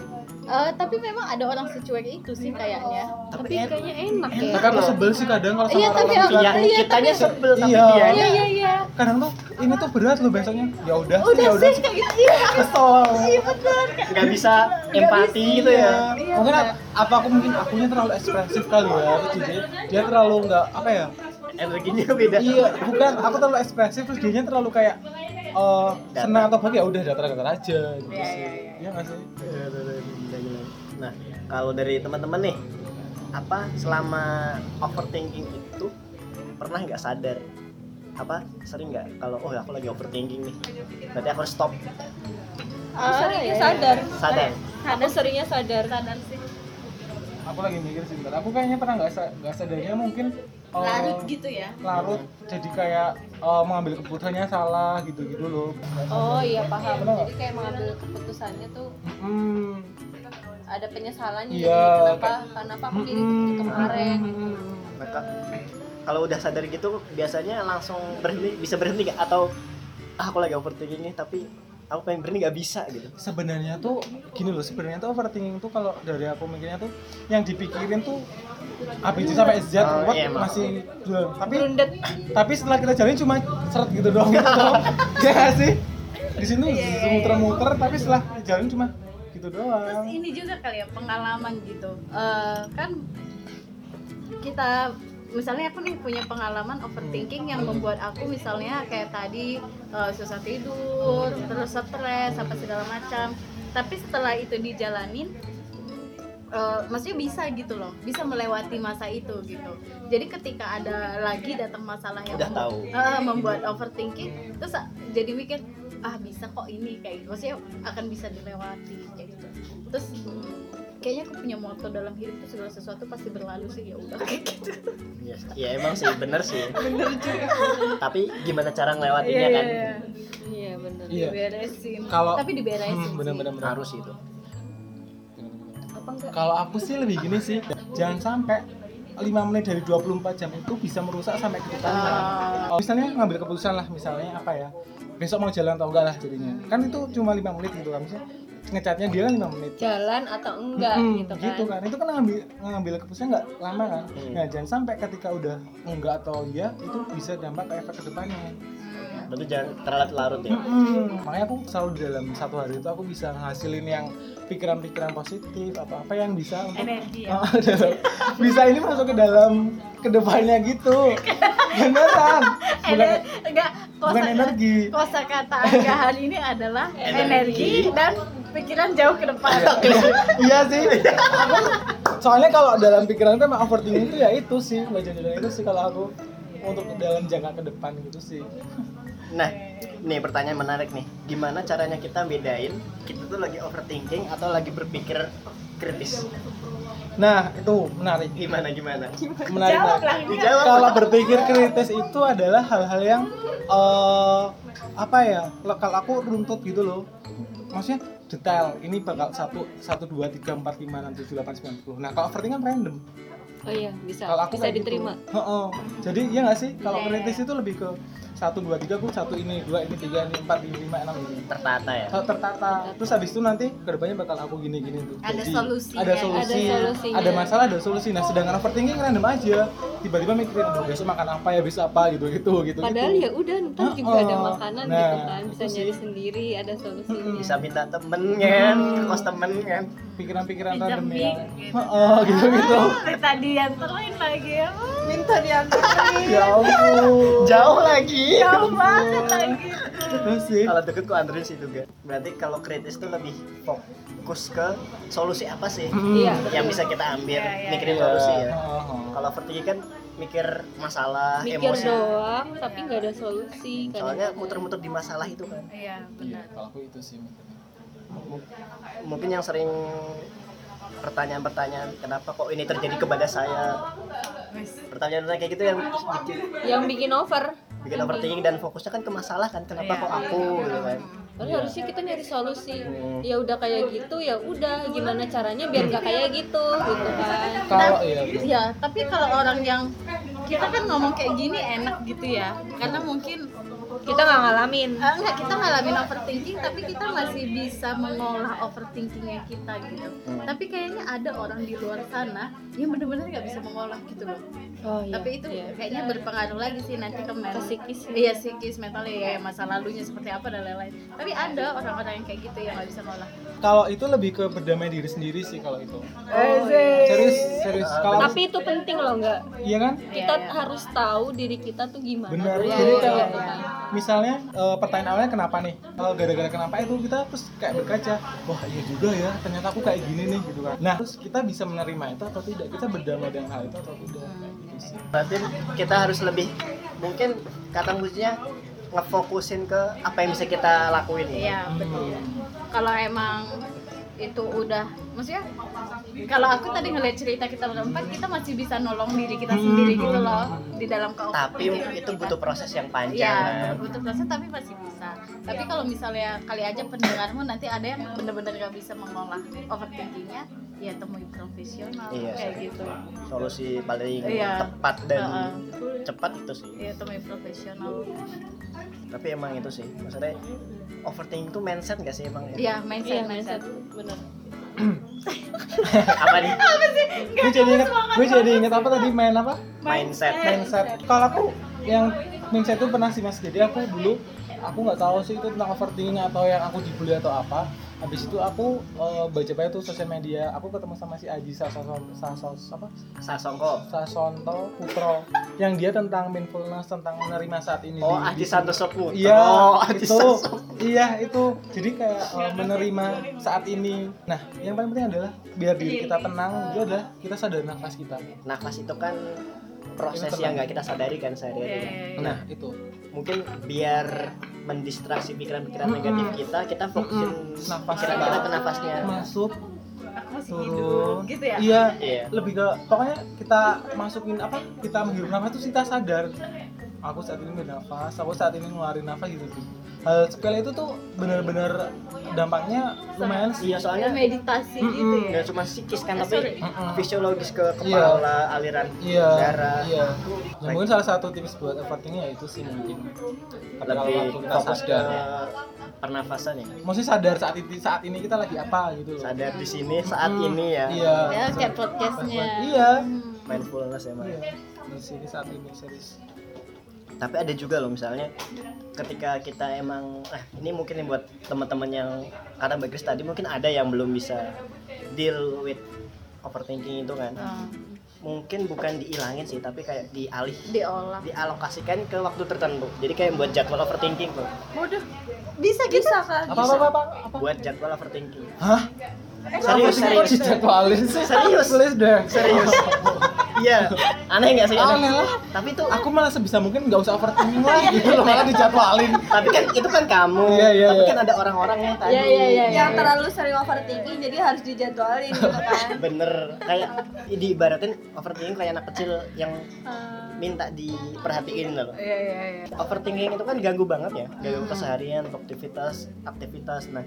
[0.49, 3.05] Eh, tapi memang ada orang secuek itu sih kayaknya.
[3.29, 4.51] Tapi en- kayaknya enak ya.
[4.51, 7.05] Tapi aku sebel sih kadang kalau sama Iya, tapi orang aku- flat Iya, Iya, kitanya
[7.07, 7.83] tapi- sebel tapi Iya.
[7.85, 8.05] dia.
[8.09, 8.73] Iya iya iya.
[8.91, 10.65] Kadang tuh ini tuh berat loh besoknya.
[10.83, 11.69] Ya udah udah ya udah.
[11.69, 12.13] sih kayak gitu.
[12.19, 12.89] Iya kesel.
[13.23, 13.85] iya benar.
[14.09, 14.53] Nggak bisa
[14.91, 15.93] empati gitu ya.
[16.15, 16.53] Iya, mungkin
[16.91, 19.55] apa aku mungkin akunya terlalu ekspresif kali ya jadi
[19.87, 21.05] dia terlalu nggak apa ya
[21.55, 22.37] energinya beda.
[22.37, 24.95] Iya bukan aku terlalu ekspresif terus dia terlalu kayak
[25.49, 28.37] eh senang atau bahagia ya udah datar-datar aja gitu Iya, sih.
[28.37, 28.71] iya, iya.
[28.77, 29.17] iya nggak sih?
[30.99, 31.11] Nah
[31.47, 32.55] kalau dari teman-teman nih
[33.29, 34.23] apa selama
[34.79, 35.87] overthinking itu
[36.55, 37.37] pernah nggak sadar?
[38.13, 39.17] Apa sering nggak?
[39.17, 40.55] Kalau oh aku lagi overthinking nih
[41.09, 41.71] berarti aku harus stop.
[41.71, 43.97] Aku Ah, seringnya iya, sadar.
[44.19, 44.49] Sadar?
[44.83, 45.83] Aku seringnya sadar.
[45.87, 46.39] Sadar sih.
[47.47, 48.33] Aku lagi mikir sih bentar.
[48.37, 50.35] Aku kayaknya pernah nggak sa- nggak sadarnya mungkin
[50.69, 51.69] eh, larut gitu ya?
[51.81, 53.09] larut jadi kayak
[53.41, 55.71] eh, mengambil keputusannya salah gitu gitu loh.
[56.09, 56.97] Oh iya paham.
[57.05, 58.87] Jadi kayak mengambil keputusannya tuh
[59.19, 59.73] hmm
[60.69, 64.19] ada penyesalannya Iya, jadi kenapa kenapa aku itu kemarin
[65.09, 65.27] ka-
[66.05, 69.17] kalau udah sadar gitu biasanya langsung berhenti bisa berhenti nggak?
[69.17, 69.49] Atau
[70.17, 71.49] ah, aku lagi overthinking nih tapi
[71.89, 73.09] aku pengen berhenti nggak bisa gitu.
[73.15, 73.99] Sebenarnya tuh
[74.31, 76.89] gini loh sebenarnya tuh overthinking tuh kalau dari aku mikirnya tuh
[77.27, 78.21] yang dipikirin tuh
[79.01, 80.67] ABC sampai Z Oh, what iya, masih
[81.03, 81.29] belum.
[81.35, 81.89] Tapi Berundet.
[82.31, 83.35] tapi setelah kita jalin cuma
[83.67, 84.63] seret gitu doang gitu
[85.25, 85.71] ya sih?
[86.39, 88.85] Di sini Iya, muter-muter tapi setelah jalin cuma
[89.29, 91.91] gitu terus doang ini juga kali ya pengalaman gitu.
[92.07, 92.89] Eh, kan
[94.39, 94.93] kita
[95.29, 101.29] misalnya aku nih punya pengalaman overthinking yang membuat aku misalnya kayak tadi eh, susah tidur
[101.45, 103.33] terus stres apa segala macam.
[103.69, 105.29] Tapi setelah itu dijalanin
[106.49, 109.73] eh, maksudnya bisa gitu loh bisa melewati masa itu gitu.
[110.09, 112.77] Jadi ketika ada lagi datang masalah yang Udah membuat- tahu.
[112.89, 115.61] eh, membuat overthinking terus ah, jadi mikir
[115.99, 117.29] ah bisa kok ini kayak gitu.
[117.29, 117.55] Maksudnya
[117.85, 119.47] akan bisa dilewati kayak gitu.
[119.89, 120.05] Terus
[120.99, 124.19] kayaknya aku punya moto dalam hidup tuh segala sesuatu pasti berlalu sih ya udah.
[124.19, 124.71] Kayak gitu.
[125.21, 126.63] Ya, ya emang sih bener sih.
[127.97, 129.65] Tapi gimana cara ngelewatinnya kan?
[130.49, 131.05] iya bener.
[131.07, 131.27] Iya.
[131.29, 132.01] diberesin.
[132.05, 133.15] Kalau- tapi diberesin Hmm, sih.
[133.15, 133.67] bener-bener bener.
[133.69, 134.13] harus itu.
[135.89, 136.31] Apa enggak?
[136.31, 137.59] Kalau aku sih lebih gini sih.
[137.91, 138.59] Jangan sampai
[139.17, 142.71] 5 menit dari 24 jam itu bisa merusak sampai ke depannya Ah.
[142.71, 144.67] Oh, misalnya ngambil keputusan lah misalnya apa ya.
[145.15, 146.53] Besok mau jalan atau enggak lah jadinya.
[146.67, 148.27] Kan itu cuma 5 menit gitu kan misalnya
[148.71, 149.71] ngecatnya dia kan 5 menit.
[149.75, 151.43] Jalan atau enggak Mm-mm, gitu kan?
[151.43, 151.79] gitu kan.
[151.81, 154.03] Itu kan ngambil ngambil keputusan nggak lama kan?
[154.09, 154.31] Hmm.
[154.31, 158.37] nah jangan sampai ketika udah enggak atau iya itu bisa dampak ke efek ke depannya.
[159.25, 160.57] Berarti jangan terlarut-larut ya?
[160.57, 161.21] Mm-mm.
[161.21, 164.05] makanya aku selalu di dalam satu hari itu aku bisa ngasilin yang
[164.45, 167.37] pikiran-pikiran positif atau apa yang bisa untuk energi ya?
[167.37, 167.97] Oh, dalam-
[168.35, 169.51] bisa ini masuk ke dalam
[169.95, 171.13] ke depannya gitu.
[171.71, 172.41] Beneran.
[172.81, 173.69] Bukan, Ener- enggak
[174.01, 174.75] bukan kosa energi.
[174.89, 178.17] kosa kata anggahan ini adalah energi dan
[178.53, 179.57] pikiran jauh ke depan.
[180.41, 180.83] Iya sih.
[180.85, 185.63] Aku soalnya kalau dalam pikiran itu emang overthinking itu ya itu sih jadi itu sih
[185.63, 186.03] kalau aku
[186.59, 188.41] untuk dalam jangka ke depan gitu sih.
[189.31, 189.49] Nah
[190.03, 191.07] nih pertanyaan menarik nih.
[191.27, 192.75] Gimana caranya kita bedain
[193.07, 195.31] kita tuh lagi overthinking atau lagi berpikir
[195.79, 196.27] kritis?
[197.15, 198.35] Nah itu menarik.
[198.35, 199.05] Gimana gimana?
[199.47, 200.03] Menarik Jawab menarik.
[200.03, 200.17] lah.
[200.27, 200.65] dijawab.
[200.67, 203.23] Kalau berpikir kritis itu adalah hal-hal yang
[203.69, 204.45] eh
[204.99, 205.43] apa ya
[205.79, 207.07] kalau aku runtut gitu loh.
[207.71, 208.77] Maksudnya detail.
[208.79, 211.97] Ini bakal satu satu dua tiga empat lima enam tujuh delapan sembilan sepuluh.
[211.97, 212.95] Nah kalau overthinking kan random.
[213.67, 214.23] Oh iya bisa.
[214.29, 214.79] Kalau aku bisa kayak gitu.
[214.85, 215.13] diterima.
[215.35, 215.65] Heeh.
[216.05, 216.71] jadi iya nggak sih?
[216.79, 217.89] Kalau iya, kritis itu lebih ke
[218.39, 221.43] satu dua tiga aku satu ini dua ini tiga ini empat ini lima enam ini.
[221.43, 222.07] Tertata ya?
[222.07, 222.71] Kalau tertata.
[222.95, 225.19] Terus habis itu nanti ke depannya bakal aku gini gini tuh.
[225.19, 226.23] Ada Jadi, solusi ada ya.
[226.23, 226.39] solusi.
[226.39, 227.17] Ada solusinya.
[227.19, 228.09] ada masalah ada solusi.
[228.15, 229.67] Nah sedangkan overthinking random aja.
[229.99, 231.59] Tiba-tiba mikirin aduh besok makan apa ya?
[231.59, 232.01] Besok apa?
[232.15, 235.41] Gitu gitu gitu padahal ya udah ntar juga ada Oh, makanan nah, gitu kan.
[235.51, 237.31] Bisa nyari sendiri ada solusinya.
[237.35, 238.77] Bisa minta temen kan?
[238.95, 239.83] Ke kos temen kan?
[240.15, 241.75] Pikiran-pikiran random gitu.
[241.75, 242.77] Heeh, gitu gitu.
[243.27, 244.71] Tadi yang terlain lagi ya
[245.09, 247.49] minta diantarin ya ampun.
[247.49, 248.37] Jauh lagi.
[248.37, 249.69] Jauh banget lagi.
[250.45, 250.63] Sih.
[250.63, 251.89] Kalau deket kok Andres sih juga.
[252.05, 253.33] Berarti kalau kritis tuh lebih
[253.65, 254.67] fokus ke
[255.09, 256.37] solusi apa sih iya.
[256.51, 258.03] yang bisa kita ambil Iya, iya, mikirin Iya.
[258.03, 258.53] solusi ya?
[258.53, 259.01] Heeh.
[259.09, 259.77] kalau overthinking kan
[260.15, 260.45] mikir
[260.77, 261.87] masalah mikir emosi.
[261.87, 265.65] doang tapi nggak ada solusi kan soalnya muter-muter di masalah itu kan.
[265.69, 266.45] Iya Iya, benar.
[266.51, 267.17] kalau aku itu sih
[269.01, 269.69] mungkin yang sering
[270.99, 273.95] pertanyaan-pertanyaan kenapa kok ini terjadi kepada saya
[274.91, 279.47] pertanyaan kayak gitu yang bikin yang bikin over bikin overthinking dan fokusnya kan ke masalah
[279.47, 280.01] kan kenapa Iya.
[280.03, 280.99] kok aku gitu kan
[281.39, 282.83] Padahal harusnya kita nyari solusi.
[282.83, 283.23] Hmm.
[283.23, 287.63] Ya udah kayak gitu, ya udah gimana caranya biar nggak kayak gitu, gitu kan.
[287.71, 288.21] kalau iya.
[288.27, 289.87] Iya, tapi kalau orang yang
[290.51, 293.47] kita kan ngomong kayak gini enak gitu ya karena mungkin
[294.09, 299.73] kita nggak ngalamin Eh, enggak kita ngalamin overthinking tapi kita masih bisa mengolah overthinkingnya kita
[299.85, 300.45] gitu Hmm.
[300.45, 304.39] tapi kayaknya ada orang di luar sana yang benar-benar nggak bisa mengolah gitu loh
[304.81, 305.11] oh, iya.
[305.11, 305.65] tapi itu iya.
[305.73, 308.13] kayaknya berpengaruh lagi sih nanti ke men- Ke psikis ya.
[308.15, 312.39] iya psikis mental ya masa lalunya seperti apa dan lain-lain tapi ada orang-orang yang kayak
[312.43, 313.29] gitu yang nggak bisa mengolah
[313.59, 315.99] kalau itu lebih ke berdamai diri sendiri sih kalau itu
[316.29, 316.59] Oh,
[317.05, 320.51] serius serius kalau tapi itu penting loh nggak iya kan kita Iya, iya.
[320.53, 322.69] harus tahu diri kita tuh gimana benar dulu.
[322.69, 323.67] jadi iya, kalau iya, iya.
[323.99, 328.15] Misalnya eh, pertanyaan awalnya kenapa nih kalau gara-gara kenapa itu kita terus kayak berkaca
[328.47, 331.63] wah iya juga ya ternyata aku kayak gini nih gitu kan nah terus kita bisa
[331.67, 334.95] menerima itu atau tidak kita berdamai dengan hal itu atau tidak gitu sih.
[335.11, 335.35] berarti
[335.75, 336.47] kita harus lebih
[337.03, 337.29] mungkin
[337.75, 338.33] kata kuncinya
[338.89, 341.37] ngefokusin ke apa yang bisa kita lakuin ya.
[341.37, 342.41] iya betul Hmm.
[342.73, 343.45] kalau emang
[344.19, 344.83] itu udah
[345.15, 345.43] maksudnya
[346.27, 350.19] kalau aku tadi ngeliat cerita kita berempat kita masih bisa nolong diri kita sendiri gitu
[350.19, 350.45] loh
[350.75, 353.75] di dalam ke tapi itu butuh proses yang panjang kan?
[353.79, 355.15] butuh proses tapi masih bisa.
[355.47, 359.39] Tapi kalau misalnya kali aja pendengarmu nanti ada yang bener-bener gak bisa mengolah
[359.71, 360.43] overthinkingnya,
[360.77, 362.63] ya temui profesional Iya, kayak sih.
[362.67, 362.83] gitu.
[363.31, 364.51] solusi paling Iya.
[364.59, 365.49] tepat dan Heeh.
[366.03, 367.93] cepat itu sih Iya, temui profesional.
[369.09, 370.35] tapi emang itu sih maksudnya
[371.03, 372.55] overthinking itu mindset gak sih emang ya?
[372.55, 373.61] Iya, mindset, Iya, mindset.
[373.93, 374.17] bener.
[376.15, 376.53] Apa nih?
[377.39, 379.07] Gue jadi inget gue jadi inget apa tadi?
[379.11, 379.53] Main apa?
[379.83, 380.33] Mindset.
[380.39, 380.85] Mindset.
[381.03, 381.43] Kalau aku
[381.83, 382.11] yang
[382.49, 383.39] mindset itu pernah sih mas.
[383.39, 384.15] Jadi aku dulu
[384.59, 387.67] aku nggak tahu sih itu tentang overthinking atau yang aku dibully atau apa
[387.99, 392.71] habis itu aku eh, baca-baca tuh sosial media aku ketemu sama si Aji Sasoso Sasos
[392.71, 392.87] apa
[393.19, 398.87] Sasongko Sasonto Putro yang dia tentang mindfulness tentang menerima saat ini oh di- Aji Santoso
[398.87, 400.53] Putra Iya, oh, Aji itu, Santoso.
[400.79, 401.43] iya itu.
[401.69, 404.07] Jadi kayak eh, menerima saat ini.
[404.23, 408.15] Nah, yang paling penting adalah biar diri kita tenang, itu adalah kita sadar nafas kita.
[408.41, 409.11] nafas itu kan
[409.93, 412.19] proses Itu yang nggak kita sadari kan sehari-hari iya, iya.
[412.21, 412.69] Nah, itu.
[413.09, 414.07] mungkin biar
[414.69, 418.37] mendistraksi pikiran-pikiran negatif kita kita fokusin pikiran kita.
[418.45, 419.51] ke nafasnya Masuk,
[420.29, 420.69] masih turun.
[420.69, 421.57] hidup gitu ya.
[421.57, 423.61] Iya, iya lebih ke pokoknya kita
[423.97, 424.57] masukin apa?
[424.79, 426.23] Kita menghirup nafas itu kita sadar.
[427.01, 429.63] Aku saat ini bernafas, aku saat ini ngeluarin nafas gitu tuh.
[429.99, 431.91] Hal sepele itu tuh benar-benar
[432.29, 433.67] dampaknya lumayan sih.
[433.67, 435.23] iya soalnya meditasi gitu Mm-mm.
[435.25, 435.29] ya.
[435.29, 436.89] nggak cuma psikis kan Eh, tapi Mm-mm.
[436.95, 440.07] fisiologis ke kepala aliran Iya, darah iya.
[440.57, 443.11] Ya, mungkin salah satu tips buat overthinking ya itu sih mungkin.
[443.77, 445.47] Lebih fokus ke sadar,
[445.99, 449.21] pernafasan ya maksudnya sadar saat ini saat ini kita lagi apa gitu loh.
[449.21, 451.15] sadar di sini saat Hmm, ini ya Iya.
[451.29, 452.45] Ya, kayak podcastnya.
[452.61, 452.89] Iya.
[452.99, 453.19] Hmm.
[453.45, 454.41] mindfulness emang Iya.
[454.85, 456.23] Di sini saat ini serius.
[457.19, 458.31] Tapi ada juga loh misalnya
[458.95, 462.09] ketika kita emang ah ini mungkin buat teman-teman yang
[462.55, 464.55] kata Mbak Kris tadi mungkin ada yang belum bisa
[465.13, 465.79] deal with
[466.39, 467.67] overthinking itu kan Ah,
[468.19, 471.19] mungkin bukan dihilangin sih tapi kayak dialih diolah.
[471.21, 475.03] dialokasikan ke waktu tertentu jadi kayak buat jadwal overthinking tuh Waduh,
[475.57, 476.03] bisa gitu.
[476.03, 477.01] bisa kan Apa apa apa apa?
[477.25, 477.35] apa?
[477.37, 478.87] buat jadwal overthinking Hah?
[479.61, 480.29] serius serius
[481.07, 481.23] sih.
[481.23, 481.67] Serius?
[481.69, 482.19] Please deh.
[482.27, 482.71] serius
[483.61, 483.79] iya.
[484.29, 484.77] Aneh nggak sih?
[484.77, 485.11] Aneh.
[485.11, 485.27] lah.
[485.49, 489.11] tapi itu Aku malah sebisa mungkin nggak usah overthinking lah gitu loh malah dijadwalin.
[489.25, 490.47] tapi kan itu kan kamu.
[490.55, 491.09] Iya, iya, tapi iya.
[491.09, 492.65] kan ada orang-orang yang tadi Iya, iya, iya.
[492.71, 495.87] yang terlalu sering overthinking jadi harus dijadwalin gitu kan.
[495.99, 496.31] Bener.
[496.61, 496.89] Kayak
[497.29, 499.51] diibaratin overthinking kayak anak kecil yang
[499.83, 501.95] Ah, minta diperhatiin loh.
[501.97, 502.75] Iya, iya, iya.
[502.77, 504.27] overthinking itu kan ganggu banget ya.
[504.39, 506.87] Ganggu keseharian aktivitas aktivitas.
[506.93, 507.03] Nah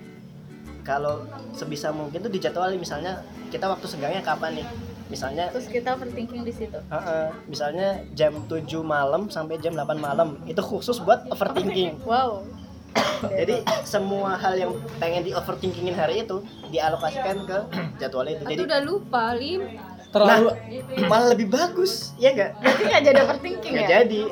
[0.83, 1.23] kalau
[1.55, 2.79] sebisa mungkin tuh dijadwalin.
[2.79, 3.23] Misalnya
[3.55, 4.67] kita waktu senggangnya kapan nih
[5.13, 6.79] misalnya Terus kita overthinking di situ.
[6.89, 12.49] Heeh, misalnya jam 7 malam sampai jam 8 malam itu khusus buat overthinking Wow.
[13.41, 17.59] jadi semua hal yang pengen di overthinkingin hari itu dialokasikan ke
[18.01, 19.81] jadwal itu jadi udah lupa lim
[20.13, 20.53] Terlalu
[21.09, 23.93] malah lebih bagus ya enggak Berarti nggak jadi overthinking nggak ya?
[24.05, 24.23] jadi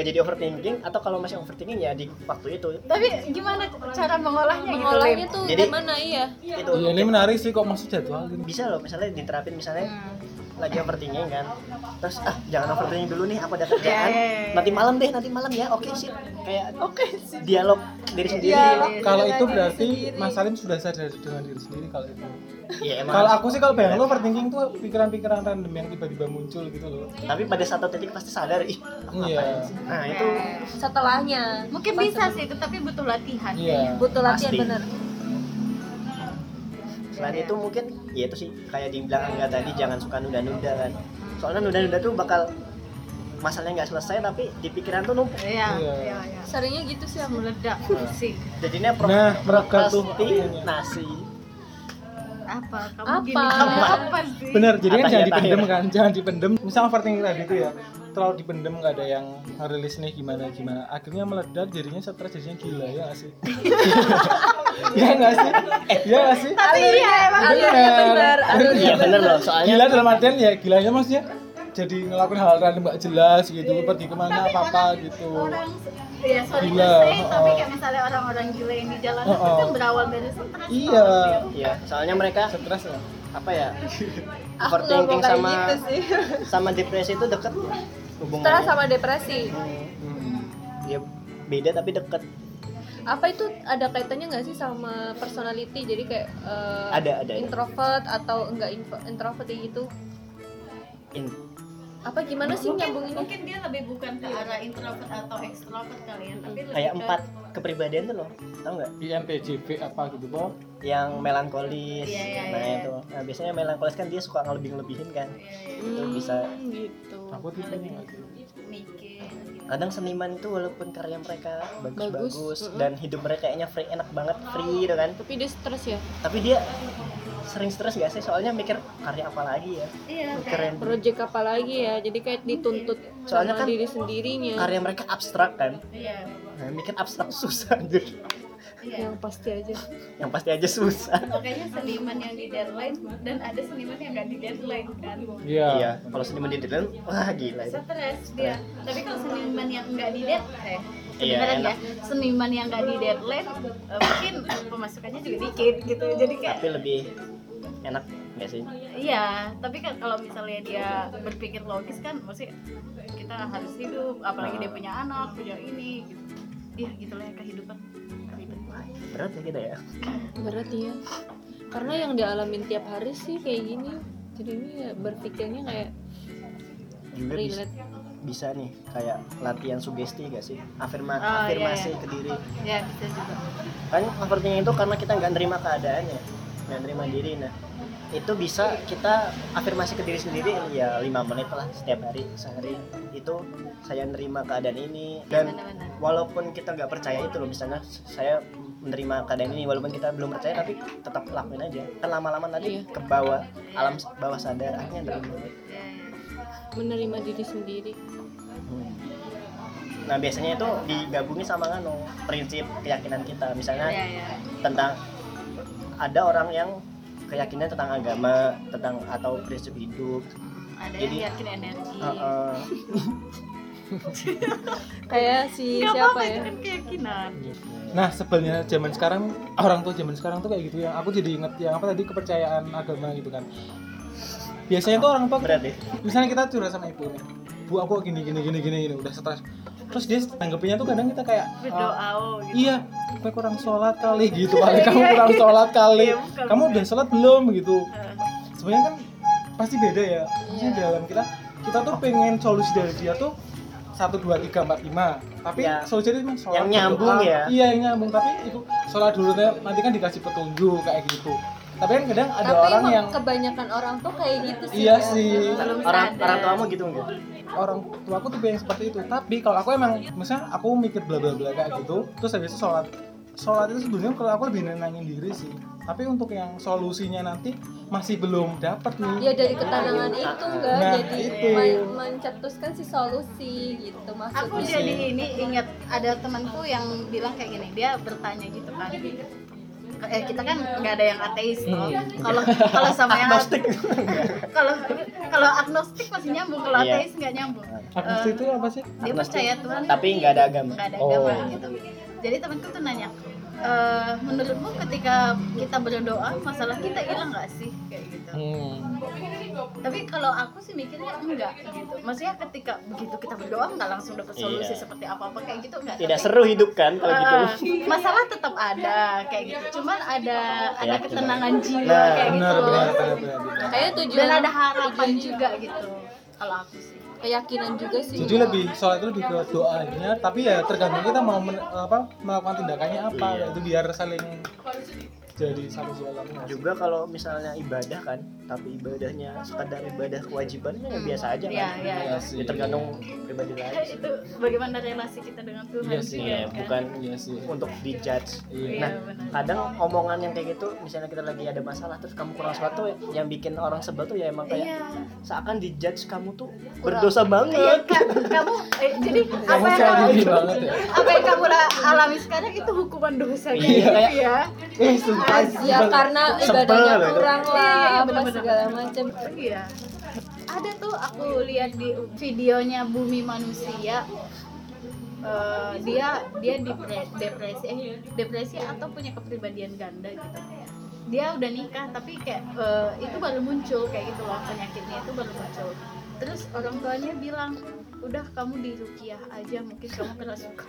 [0.00, 4.64] nggak jadi overthinking atau kalau masih overthinking ya di waktu itu Tapi gimana cara mengolahnya,
[4.66, 5.36] mengolahnya gitu?
[5.36, 8.40] tuh Jadi- gimana iya itu Iya ini menarik sih kok masuk jadwalin.
[8.40, 10.16] bisa loh misalnya diterapin misalnya Hmm.
[10.58, 11.44] lagi overthinking kan
[11.98, 14.24] terus ah jangan overthinking dulu nih apa ada kerjaan ya.
[14.52, 16.08] nanti malam deh nanti malam ya oke sih
[16.40, 17.04] kayak Oke.
[17.42, 17.76] dialog
[18.10, 18.90] diri sendiri Dialog.
[19.00, 19.88] Kalau itu berarti.
[20.16, 22.24] Mas Salim sudah sadar dengan diri sendiri kalau itu.
[22.72, 26.62] Iya emang Kalau aku sih kalau bayang lo overthinking tuh pikiran-pikiran random yang tiba-tiba muncul
[26.64, 27.10] gitu loh.
[27.20, 29.34] tapi pada satu titik pasti sadar ih aku Iya.
[29.34, 29.74] ngapain sih?
[29.82, 30.26] nah itu
[30.72, 33.54] setelahnya Mungkin Pas bisa sih itu, tapi butuh latihan.
[33.54, 33.94] Iya.
[33.96, 34.60] butuh latihan Pasti.
[34.60, 34.82] bener
[37.10, 40.90] selain itu mungkin ya itu sih kayak dibilang enggak tadi jangan suka nunda-nunda kan
[41.36, 42.48] soalnya nunda-nunda tuh bakal
[43.38, 45.94] masalahnya nggak selesai tapi di pikiran tuh numpuk Iya, Iya.
[45.98, 46.40] iya, iya.
[46.44, 48.36] seringnya gitu sih aku Meledak, pusing.
[48.60, 49.44] jadinya pro Nah, tuh.
[49.44, 51.08] prokrastinasi
[52.50, 52.80] apa?
[52.98, 53.22] Kamu Apa?
[53.22, 53.36] gini.
[53.38, 54.50] Kamu apa sih?
[54.50, 56.52] bener jadi kan jangan ya, dipendem kan jangan dipendem.
[56.58, 57.70] Misal overthinking tadi itu ya
[58.10, 59.24] terlalu dipendem nggak ada yang
[59.70, 60.82] rilis nih gimana gimana.
[60.90, 63.30] Akhirnya meledak jadinya stres jadinya gila ya nggak sih?
[64.96, 65.50] Ya nggak sih?
[66.08, 66.52] Ya nggak sih?
[66.56, 70.90] Tapi iya emang Alurnya benar, alurnya Iya bener loh, soalnya gila dalam artian ya gilanya
[70.90, 71.22] maksudnya
[71.70, 75.70] jadi ngelakuin hal random nggak jelas gitu pergi ke mana apa apa gitu orang
[76.20, 77.54] ya sorry Gila, say, tapi oh.
[77.56, 79.56] kayak misalnya orang-orang gila yang di jalan Oh, itu oh.
[79.56, 81.06] kan berawal dari stres Iya.
[81.50, 82.98] Iya, soalnya mereka stres ya
[83.30, 83.68] apa ya?
[84.66, 86.00] Aku Overthinking sama gitu sih.
[86.52, 87.74] sama depresi itu deket ya
[88.20, 88.44] hubungannya.
[88.44, 89.40] Stres sama depresi.
[89.48, 90.44] Hmm.
[90.84, 90.98] Ya
[91.48, 92.22] beda tapi deket.
[93.00, 95.88] Apa itu ada kaitannya nggak sih sama personality?
[95.88, 97.34] Jadi kayak eh, Ada, ada, ada.
[97.40, 98.70] introvert atau enggak
[99.08, 99.88] introvert kayak gitu?
[101.16, 101.49] In-
[102.00, 106.36] Apa gimana sih mungkin, mungkin dia lebih bukan ke arah introvert atau extrovert kali ya
[106.40, 107.20] tapi lebih kayak ke- empat
[107.50, 108.28] kepribadian tuh loh,
[108.62, 108.90] tau nggak?
[108.96, 112.08] INTJP apa gitu kok Yang melankolis.
[112.08, 112.76] Iya, iya, nah iya.
[112.80, 112.94] itu.
[113.04, 115.28] Nah biasanya melankolis kan dia suka ngelebih-lebihin kan.
[115.28, 116.36] Iya, iya, Itu bisa.
[116.40, 117.18] Hmm, gitu.
[117.28, 118.54] aku tipe mikir gitu.
[119.66, 124.82] Kadang seniman itu walaupun karya mereka bagus-bagus dan hidup mereka kayaknya free enak banget free
[124.82, 125.10] gitu kan.
[125.14, 125.98] Tapi dia stres ya.
[126.24, 126.58] Tapi dia
[127.50, 128.22] sering stres gak sih?
[128.22, 129.86] Soalnya mikir karya apa lagi ya?
[130.06, 130.72] iya kayak Keren.
[130.78, 131.94] Project apa lagi ya?
[131.98, 134.54] Jadi kayak dituntut Soalnya sama kan diri sendirinya.
[134.56, 135.72] Karya mereka abstrak kan.
[135.90, 136.22] iya
[136.54, 138.04] Nah, mikir abstrak susah anjir.
[138.80, 139.74] iya Yang pasti aja.
[140.16, 141.18] Yang pasti aja susah.
[141.32, 145.90] makanya seniman yang di deadline dan ada seniman yang nggak di deadline kan iya Iya,
[146.06, 150.64] kalau seniman di dalam wah gila stres dia tapi kalau seniman yang nggak di deadline
[150.70, 150.80] eh
[151.20, 154.34] Iya, ya seniman yang nggak di deadline eh, mungkin
[154.72, 156.98] pemasukannya juga dikit gitu jadi kayak Tapi lebih
[157.80, 158.04] enak
[158.36, 158.62] gak sih?
[158.92, 162.52] iya tapi kan kalau misalnya dia berpikir logis kan mesti
[163.14, 166.24] kita harus hidup apalagi dia punya anak punya ini gitu
[166.76, 167.76] iya gitulah ya kehidupan
[169.10, 169.76] Berat ya kita ya.
[170.38, 170.94] Berat ya.
[171.68, 173.92] Karena yang dialamin tiap hari sih kayak gini.
[174.38, 175.88] Jadi ini ya berpikirnya kayak
[177.12, 177.74] Juga bisa, relate.
[178.22, 180.56] bisa nih kayak latihan sugesti gak sih?
[180.78, 181.98] Afirma, Oh, afirmasi iya, iya.
[181.98, 182.30] ke diri.
[182.64, 183.34] ya bisa juga
[183.90, 186.18] Kan overthinking itu karena kita nggak nerima keadaannya,
[186.70, 187.32] nggak nerima diri.
[187.36, 187.52] Nah,
[188.10, 192.74] itu bisa kita afirmasi ke diri sendiri ya lima menit lah setiap hari sehari
[193.14, 193.38] itu
[193.86, 195.54] saya nerima keadaan ini dan
[196.02, 198.42] walaupun kita nggak percaya itu loh misalnya saya
[198.82, 200.74] menerima keadaan ini walaupun kita belum percaya tapi
[201.06, 202.90] tetap lakuin aja kan lama-lama nanti Iya.
[202.90, 203.40] ke bawah
[203.78, 205.82] alam bawah sadar akhirnya nerima ya, ya.
[206.74, 207.92] menerima diri sendiri.
[208.70, 208.90] Hmm.
[210.10, 211.94] nah biasanya itu digabungin sama nganu
[212.26, 214.26] prinsip keyakinan kita misalnya ya, ya.
[214.66, 214.98] tentang
[216.00, 216.70] ada orang yang
[217.30, 218.34] keyakinan tentang agama
[218.68, 220.20] tentang atau prinsip hidup
[220.76, 222.56] ada Jadi- yang yakin energi Uh, uh,
[225.10, 226.30] Kayak si Gak siapa apa-apa, ya?
[226.30, 227.30] itu kan keyakinan
[227.90, 229.22] Nah, sebelnya zaman sekarang
[229.56, 232.70] orang tua zaman sekarang tuh kayak gitu yang aku jadi inget yang apa tadi kepercayaan
[232.70, 233.42] agama gitu kan.
[234.66, 237.22] Biasanya tuh orang tua berat ya misalnya kita curhat sama ibu nih.
[237.66, 239.42] Bu aku gini gini gini gini gini udah stres.
[239.90, 242.76] Terus dia tanggapinnya tuh kadang kita kayak berdoa "Ah, oh, gitu Iya,
[243.12, 246.06] kamu kurang sholat kali gitu kali kamu kurang sholat kali.
[246.08, 247.76] Iya, Kamu udah sholat belum gitu.
[248.54, 248.94] Sebenarnya kan
[249.56, 250.22] pasti beda ya.
[250.24, 250.80] Maksudnya Iya.
[250.80, 251.22] dalam kita
[251.60, 253.36] kita tuh pengen solusi dari dia tuh
[253.92, 255.84] satu dua tiga empat lima tapi Ya.
[255.84, 257.28] solusinya cuma sholat Yang nyambung berdoa.
[257.28, 257.40] ya.
[257.48, 261.32] iya yang nyambung tapi itu sholat dulu nanti kan dikasih petunjuk kayak gitu
[261.76, 264.76] tapi kan kadang ada Tapi orang yang kebanyakan orang tuh kayak gitu sih.
[264.78, 265.04] iya ya.
[265.06, 267.06] sih orang orang tuamu gitu enggak
[267.56, 268.98] orang tua aku tuh yang seperti itu.
[269.02, 272.58] Tapi kalau aku emang misalnya aku mikir bla bla bla kayak gitu terus habis itu
[272.58, 272.86] sholat.
[273.34, 275.50] Sholat itu sebenarnya kalau aku lebih nenangin diri sih.
[275.80, 277.56] Tapi untuk yang solusinya nanti
[277.88, 279.16] masih belum dapat nih.
[279.26, 281.48] Ya dari ketenangan itu enggak Nah, jadi itu.
[281.50, 284.44] men- mencetuskan si solusi gitu maksudnya.
[284.44, 288.90] aku jadi ini ingat ada temanku yang bilang kayak gini dia bertanya gitu kan
[290.02, 291.88] eh, kita kan nggak ada yang ateis loh
[292.18, 293.62] kalau kalau sama yang agnostik.
[294.56, 294.74] Kalau
[295.30, 296.94] kalau agnostik masih nyambung kalau Iya.
[296.96, 297.64] ateis nggak nyambung.
[297.92, 298.82] Agnostik itu apa sih?
[298.82, 299.82] dia Agnostik, percaya Tuhan.
[299.86, 300.72] Tapi nggak ada agama.
[300.74, 301.08] Nggak ada Oh.
[301.08, 301.68] agama gitu.
[302.20, 303.08] Jadi temanku tuh nanya
[303.60, 305.16] "Eh, menurutmu ketika
[305.52, 307.70] kita berdoa masalah kita hilang nggak sih?
[307.86, 308.30] Kayak gitu.
[308.30, 308.76] Hmm.
[309.80, 311.98] tapi kalau aku sih mikirnya enggak gitu.
[312.00, 314.78] Maksudnya ketika begitu kita berdoa nggak langsung dapat solusi Iya.
[314.78, 317.36] seperti apa apa kayak gitu enggak tidak Tapi, seru hidup kan kalau gitu.
[317.36, 317.48] eh,
[317.84, 319.64] masalah tetap ada kayak gitu.
[319.76, 320.38] Cuman ada
[320.70, 321.00] ada Keyakinan.
[321.04, 322.62] ketenangan jiwa Nah, kayak benar gitu.
[322.62, 323.68] benar benar benar, benar.
[323.68, 325.86] kayak tujuan dan ada harapan juga gitu
[326.38, 328.16] kalau aku sih keyakinan juga sih.
[328.18, 332.54] jadi lebih sholat itu lebih ke doanya tapi ya tergantung kita mau men- apa melakukan
[332.58, 333.46] tindakannya apa Iya.
[333.50, 334.24] itu biar saling
[335.42, 341.26] jadi satu jalan juga kalau misalnya ibadah kan tapi ibadahnya sekadar ibadah kewajiban ya biasa
[341.30, 342.36] aja kan Iya, iya, Iya sih.
[342.36, 342.84] ya tergantung
[343.24, 343.94] pribadi lain sih.
[343.94, 346.50] itu bagaimana relasi kita dengan Tuhan Iya sih, juga Iya, kan?
[346.58, 349.28] bukan iya sih untuk dijudge iya Iya, Nah, benar.
[349.32, 353.26] kadang omongan yang kayak gitu misalnya kita lagi ada masalah terus kamu kurang sesuatu yang
[353.26, 354.82] bikin orang sebel tuh ya emang kayak Iya.
[355.22, 357.00] seakan dijudge kamu tuh Kurang.
[357.00, 358.02] berdosa Iya, banget Kak.
[358.28, 360.10] kamu eh, jadi apa yang kamu
[360.60, 364.36] ya apa yang kamu la- alami sekarang itu hukuman dosa Iya, gitu kayak- ya.
[364.76, 364.94] eh
[365.60, 368.34] ya karena ibadahnya kurang Iya, lah iya, apa bener-bener.
[368.34, 369.62] segala macam Iya.
[370.46, 374.02] Ada tuh aku lihat di videonya Bumi Manusia.
[375.20, 377.78] eh, dia dia depre- depresi eh
[378.10, 380.38] depresi atau punya kepribadian ganda gitu
[381.06, 385.28] dia udah nikah tapi kayak eh, itu baru muncul kayak gitu loh penyakitnya itu baru
[385.30, 385.68] muncul
[386.16, 387.52] terus orang tuanya bilang
[388.00, 390.66] udah kamu di rukiah aja mungkin kamu kerasukan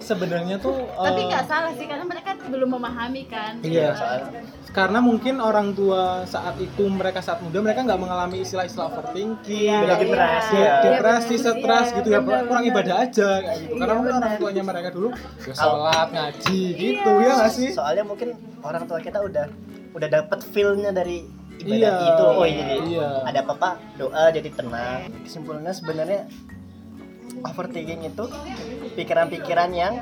[0.00, 4.30] sebenarnya tuh tapi nggak salah sih karena mereka belum memahami kan Iya, Soal-
[4.70, 9.82] karena mungkin orang tua saat itu mereka saat muda mereka nggak mengalami istilah-istilah overthinking, Iya,
[9.82, 9.94] iya.
[9.96, 10.74] depresi de- ya.
[10.80, 12.70] depresi, Iya, stres iya, gitu ya, kurang benar.
[12.70, 13.72] ibadah aja kayak gitu.
[13.72, 14.40] Karena Iya, mungkin orang benar.
[14.40, 15.08] tuanya mereka dulu
[15.40, 17.70] ya sholat, ngaji gitu ya nggak sih?
[17.72, 18.28] soalnya mungkin
[18.60, 19.46] orang tua kita udah
[19.90, 21.26] udah dapet feel-nya dari
[21.60, 23.08] ibadah Iya, itu oh jadi iya.
[23.22, 25.00] ada apa-apa doa jadi tenang.
[25.22, 26.20] Kesimpulannya sebenarnya
[27.42, 28.24] overthinking itu
[28.94, 29.94] pikiran-pikiran yang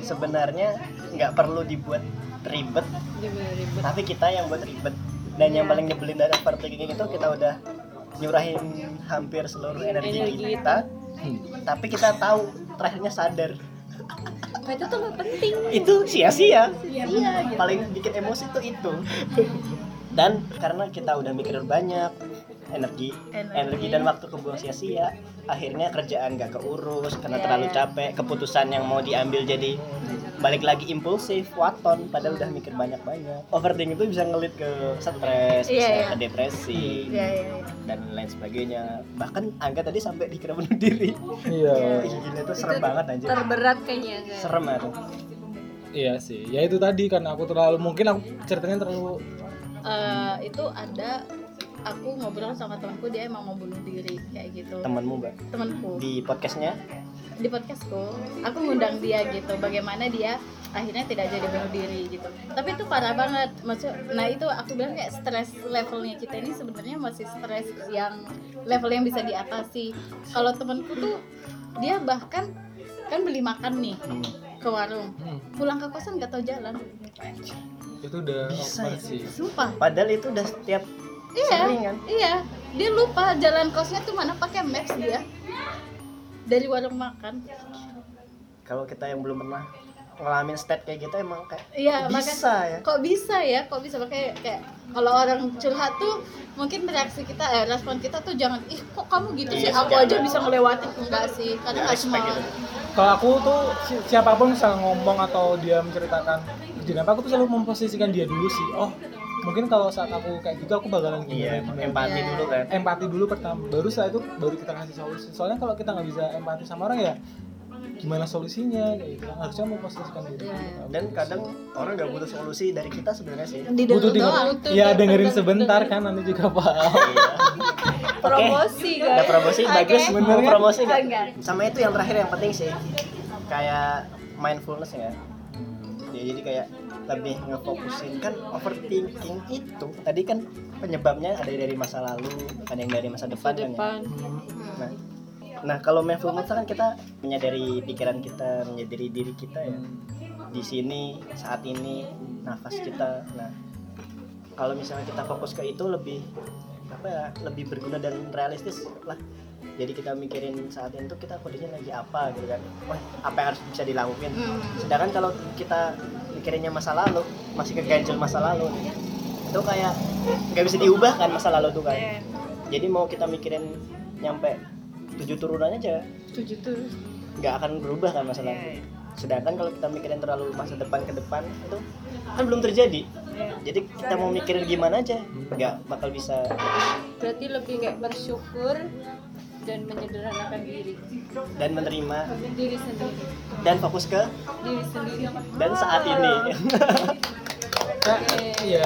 [0.00, 0.78] sebenarnya
[1.12, 2.02] nggak perlu dibuat
[2.42, 2.86] ribet.
[3.20, 3.82] Ribet.
[3.82, 4.94] Tapi kita yang buat ribet.
[5.34, 5.72] Dan yang Iya.
[5.72, 7.54] paling nyebelin dari overthinking itu kita udah
[8.18, 8.60] nyurahin
[9.06, 10.76] hampir seluruh energi, Energi kita.
[11.62, 13.52] tapi kita tahu terakhirnya sadar.
[14.60, 15.52] Nah, itu tuh penting?
[15.70, 16.68] Itu sia-sia.
[16.82, 17.04] Iya
[17.44, 17.56] gitu.
[17.56, 18.92] paling bikin emosi tuh itu
[20.10, 22.10] dan karena kita udah mikirin banyak
[22.70, 23.54] energi Energi.
[23.54, 25.14] energi dan waktu kebuang sia-sia
[25.46, 27.74] akhirnya kerjaan gak keurus karena Iya, terlalu iya.
[27.74, 29.74] capek keputusan yang mau diambil jadi
[30.40, 35.90] balik lagi impulsif waton padahal udah mikir banyak-banyak overthinking itu bisa ngelit ke stres bisa
[35.90, 36.06] iya.
[36.08, 37.64] ke depresi Iya, iya, iya.
[37.84, 38.82] dan lain sebagainya
[39.14, 41.12] bahkan angga tadi sampai dikira bunuh diri
[41.44, 44.92] Iya, Ih, gila itu serem banget anjir terberat kayaknya serem ya tuh
[45.90, 46.46] iya sih.
[46.46, 49.18] Ya itu tadi karena aku terlalu mungkin aku ceritanya terlalu
[49.80, 51.24] Eh, itu ada
[51.80, 54.76] aku ngobrol sama temanku dia emang mau bunuh diri kayak gitu.
[54.84, 55.32] Temanmu mbak?
[55.48, 55.96] Temanku.
[55.96, 56.76] Di podcastnya?
[57.40, 58.12] Di podcastku.
[58.44, 60.36] Aku ngundang dia gitu bagaimana dia
[60.70, 62.28] akhirnya tidak jadi bunuh diri gitu.
[62.52, 63.56] Tapi itu parah banget.
[63.64, 68.28] Maksud nah itu aku bilang kayak stres levelnya kita ini sebenarnya masih stres yang
[68.68, 69.96] level yang bisa diatasi.
[70.28, 71.16] Kalau temanku tuh
[71.80, 72.52] dia bahkan
[73.08, 74.22] kan beli makan nih Hmm.
[74.60, 75.16] ke warung.
[75.16, 76.76] Hmm, pulang ke kosan nggak tahu jalan
[78.00, 78.96] itu udah Bisa ya?
[78.96, 79.20] sih.
[79.28, 79.76] sumpah.
[79.76, 80.82] Padahal itu udah setiap
[81.32, 81.96] iya sering kan?
[82.08, 82.34] iya.
[82.70, 85.20] Dia lupa jalan kosnya tuh mana pakai maps dia.
[86.42, 87.44] Dari warung makan.
[88.64, 89.66] Kalau kita yang belum pernah
[90.20, 92.78] ngalamin state kayak gitu emang kayak iya bisa makanya ya?
[92.84, 93.60] kok bisa ya?
[93.66, 93.96] Kok bisa?
[93.96, 94.60] Pakai kayak
[94.92, 96.20] kalau orang curhat tuh
[96.54, 99.72] mungkin reaksi kita eh respon kita tuh jangan ih kok kamu gitu sih?
[99.72, 100.86] Iya, aku aja bisa melewati.
[100.98, 102.40] Enggak sih karena Ya, nggak gitu.
[102.90, 106.38] Kalau aku tuh si- siapa pun misalnya ngomong atau dia menceritakan
[106.90, 108.66] kejadian apa, aku tuh selalu memposisikan dia dulu sih.
[108.74, 108.90] Oh,
[109.40, 111.48] mungkin kalau saat aku kayak gitu aku bakalan gini.
[111.48, 111.80] iya gini.
[111.80, 112.28] empati Iya.
[112.28, 115.90] dulu kan empati dulu pertama baru setelah itu baru kita kasih solusi soalnya kalau kita
[115.90, 117.14] nggak bisa empati sama orang ya
[117.96, 120.84] gimana solusinya kayak gitu harusnya memposisikan diri iya.
[120.88, 121.40] dan kadang
[121.72, 125.80] orang nggak butuh solusi dari kita sebenarnya sih didengar butuh doang denger ya dengerin sebentar
[125.84, 127.32] kan nanti juga paham Iya.
[128.20, 129.72] Promosi guys promosi Oke.
[129.74, 130.44] bagus Bener kan?
[130.46, 130.80] promosi?
[130.84, 131.40] Enggak.
[131.40, 132.68] sama itu yang terakhir yang penting sih
[133.48, 134.04] kayak
[134.36, 135.08] mindfulness ya
[136.20, 136.66] ya jadi kayak
[137.08, 140.44] lebih ngefokusin kan overthinking itu tadi kan
[140.76, 142.28] penyebabnya ada dari masa lalu
[142.68, 143.68] ada yang dari masa depan, kan ya.
[143.72, 144.00] depan
[144.80, 144.90] Nah,
[145.64, 149.78] nah kalau mindfulness kan kita menyadari pikiran kita, menyadari diri kita ya.
[150.50, 152.08] Di sini saat ini
[152.42, 153.28] nafas kita.
[153.36, 153.50] Nah,
[154.56, 156.20] kalau misalnya kita fokus ke itu lebih
[156.90, 159.16] apa ya, lebih berguna dan realistis lah.
[159.80, 162.60] Jadi kita mikirin saat itu kita kondisinya lagi apa gitu kan.
[162.84, 164.30] Wah, apa yang harus bisa dilakukan.
[164.30, 164.60] Hmm.
[164.76, 165.96] Sedangkan kalau kita
[166.36, 167.24] mikirinnya masa lalu,
[167.56, 168.68] masih keganjel masa lalu.
[169.48, 169.96] Itu kayak
[170.52, 172.20] nggak bisa diubah kan masa lalu tuh kan Iya.
[172.68, 173.72] jadi mau kita mikirin
[174.20, 174.52] nyampe
[175.16, 176.04] tujuh turunan aja
[176.36, 176.76] tujuh tuh
[177.40, 178.82] nggak akan berubah kan masalah Iya, iya.
[179.16, 181.78] sedangkan kalau kita mikirin terlalu masa depan ke depan itu
[182.36, 183.00] kan belum terjadi
[183.64, 185.18] jadi kita mau mikirin gimana aja
[185.56, 186.44] nggak bakal bisa
[187.16, 188.76] berarti lebih kayak bersyukur
[189.70, 190.94] dan menyederhanakan diri.
[191.62, 192.18] Dan menerima.
[192.58, 193.22] Diri sendiri.
[193.62, 194.22] Dan fokus ke?
[194.66, 195.24] Diri sendiri.
[195.54, 196.34] Dan saat ini.
[198.00, 198.84] Kayak- iya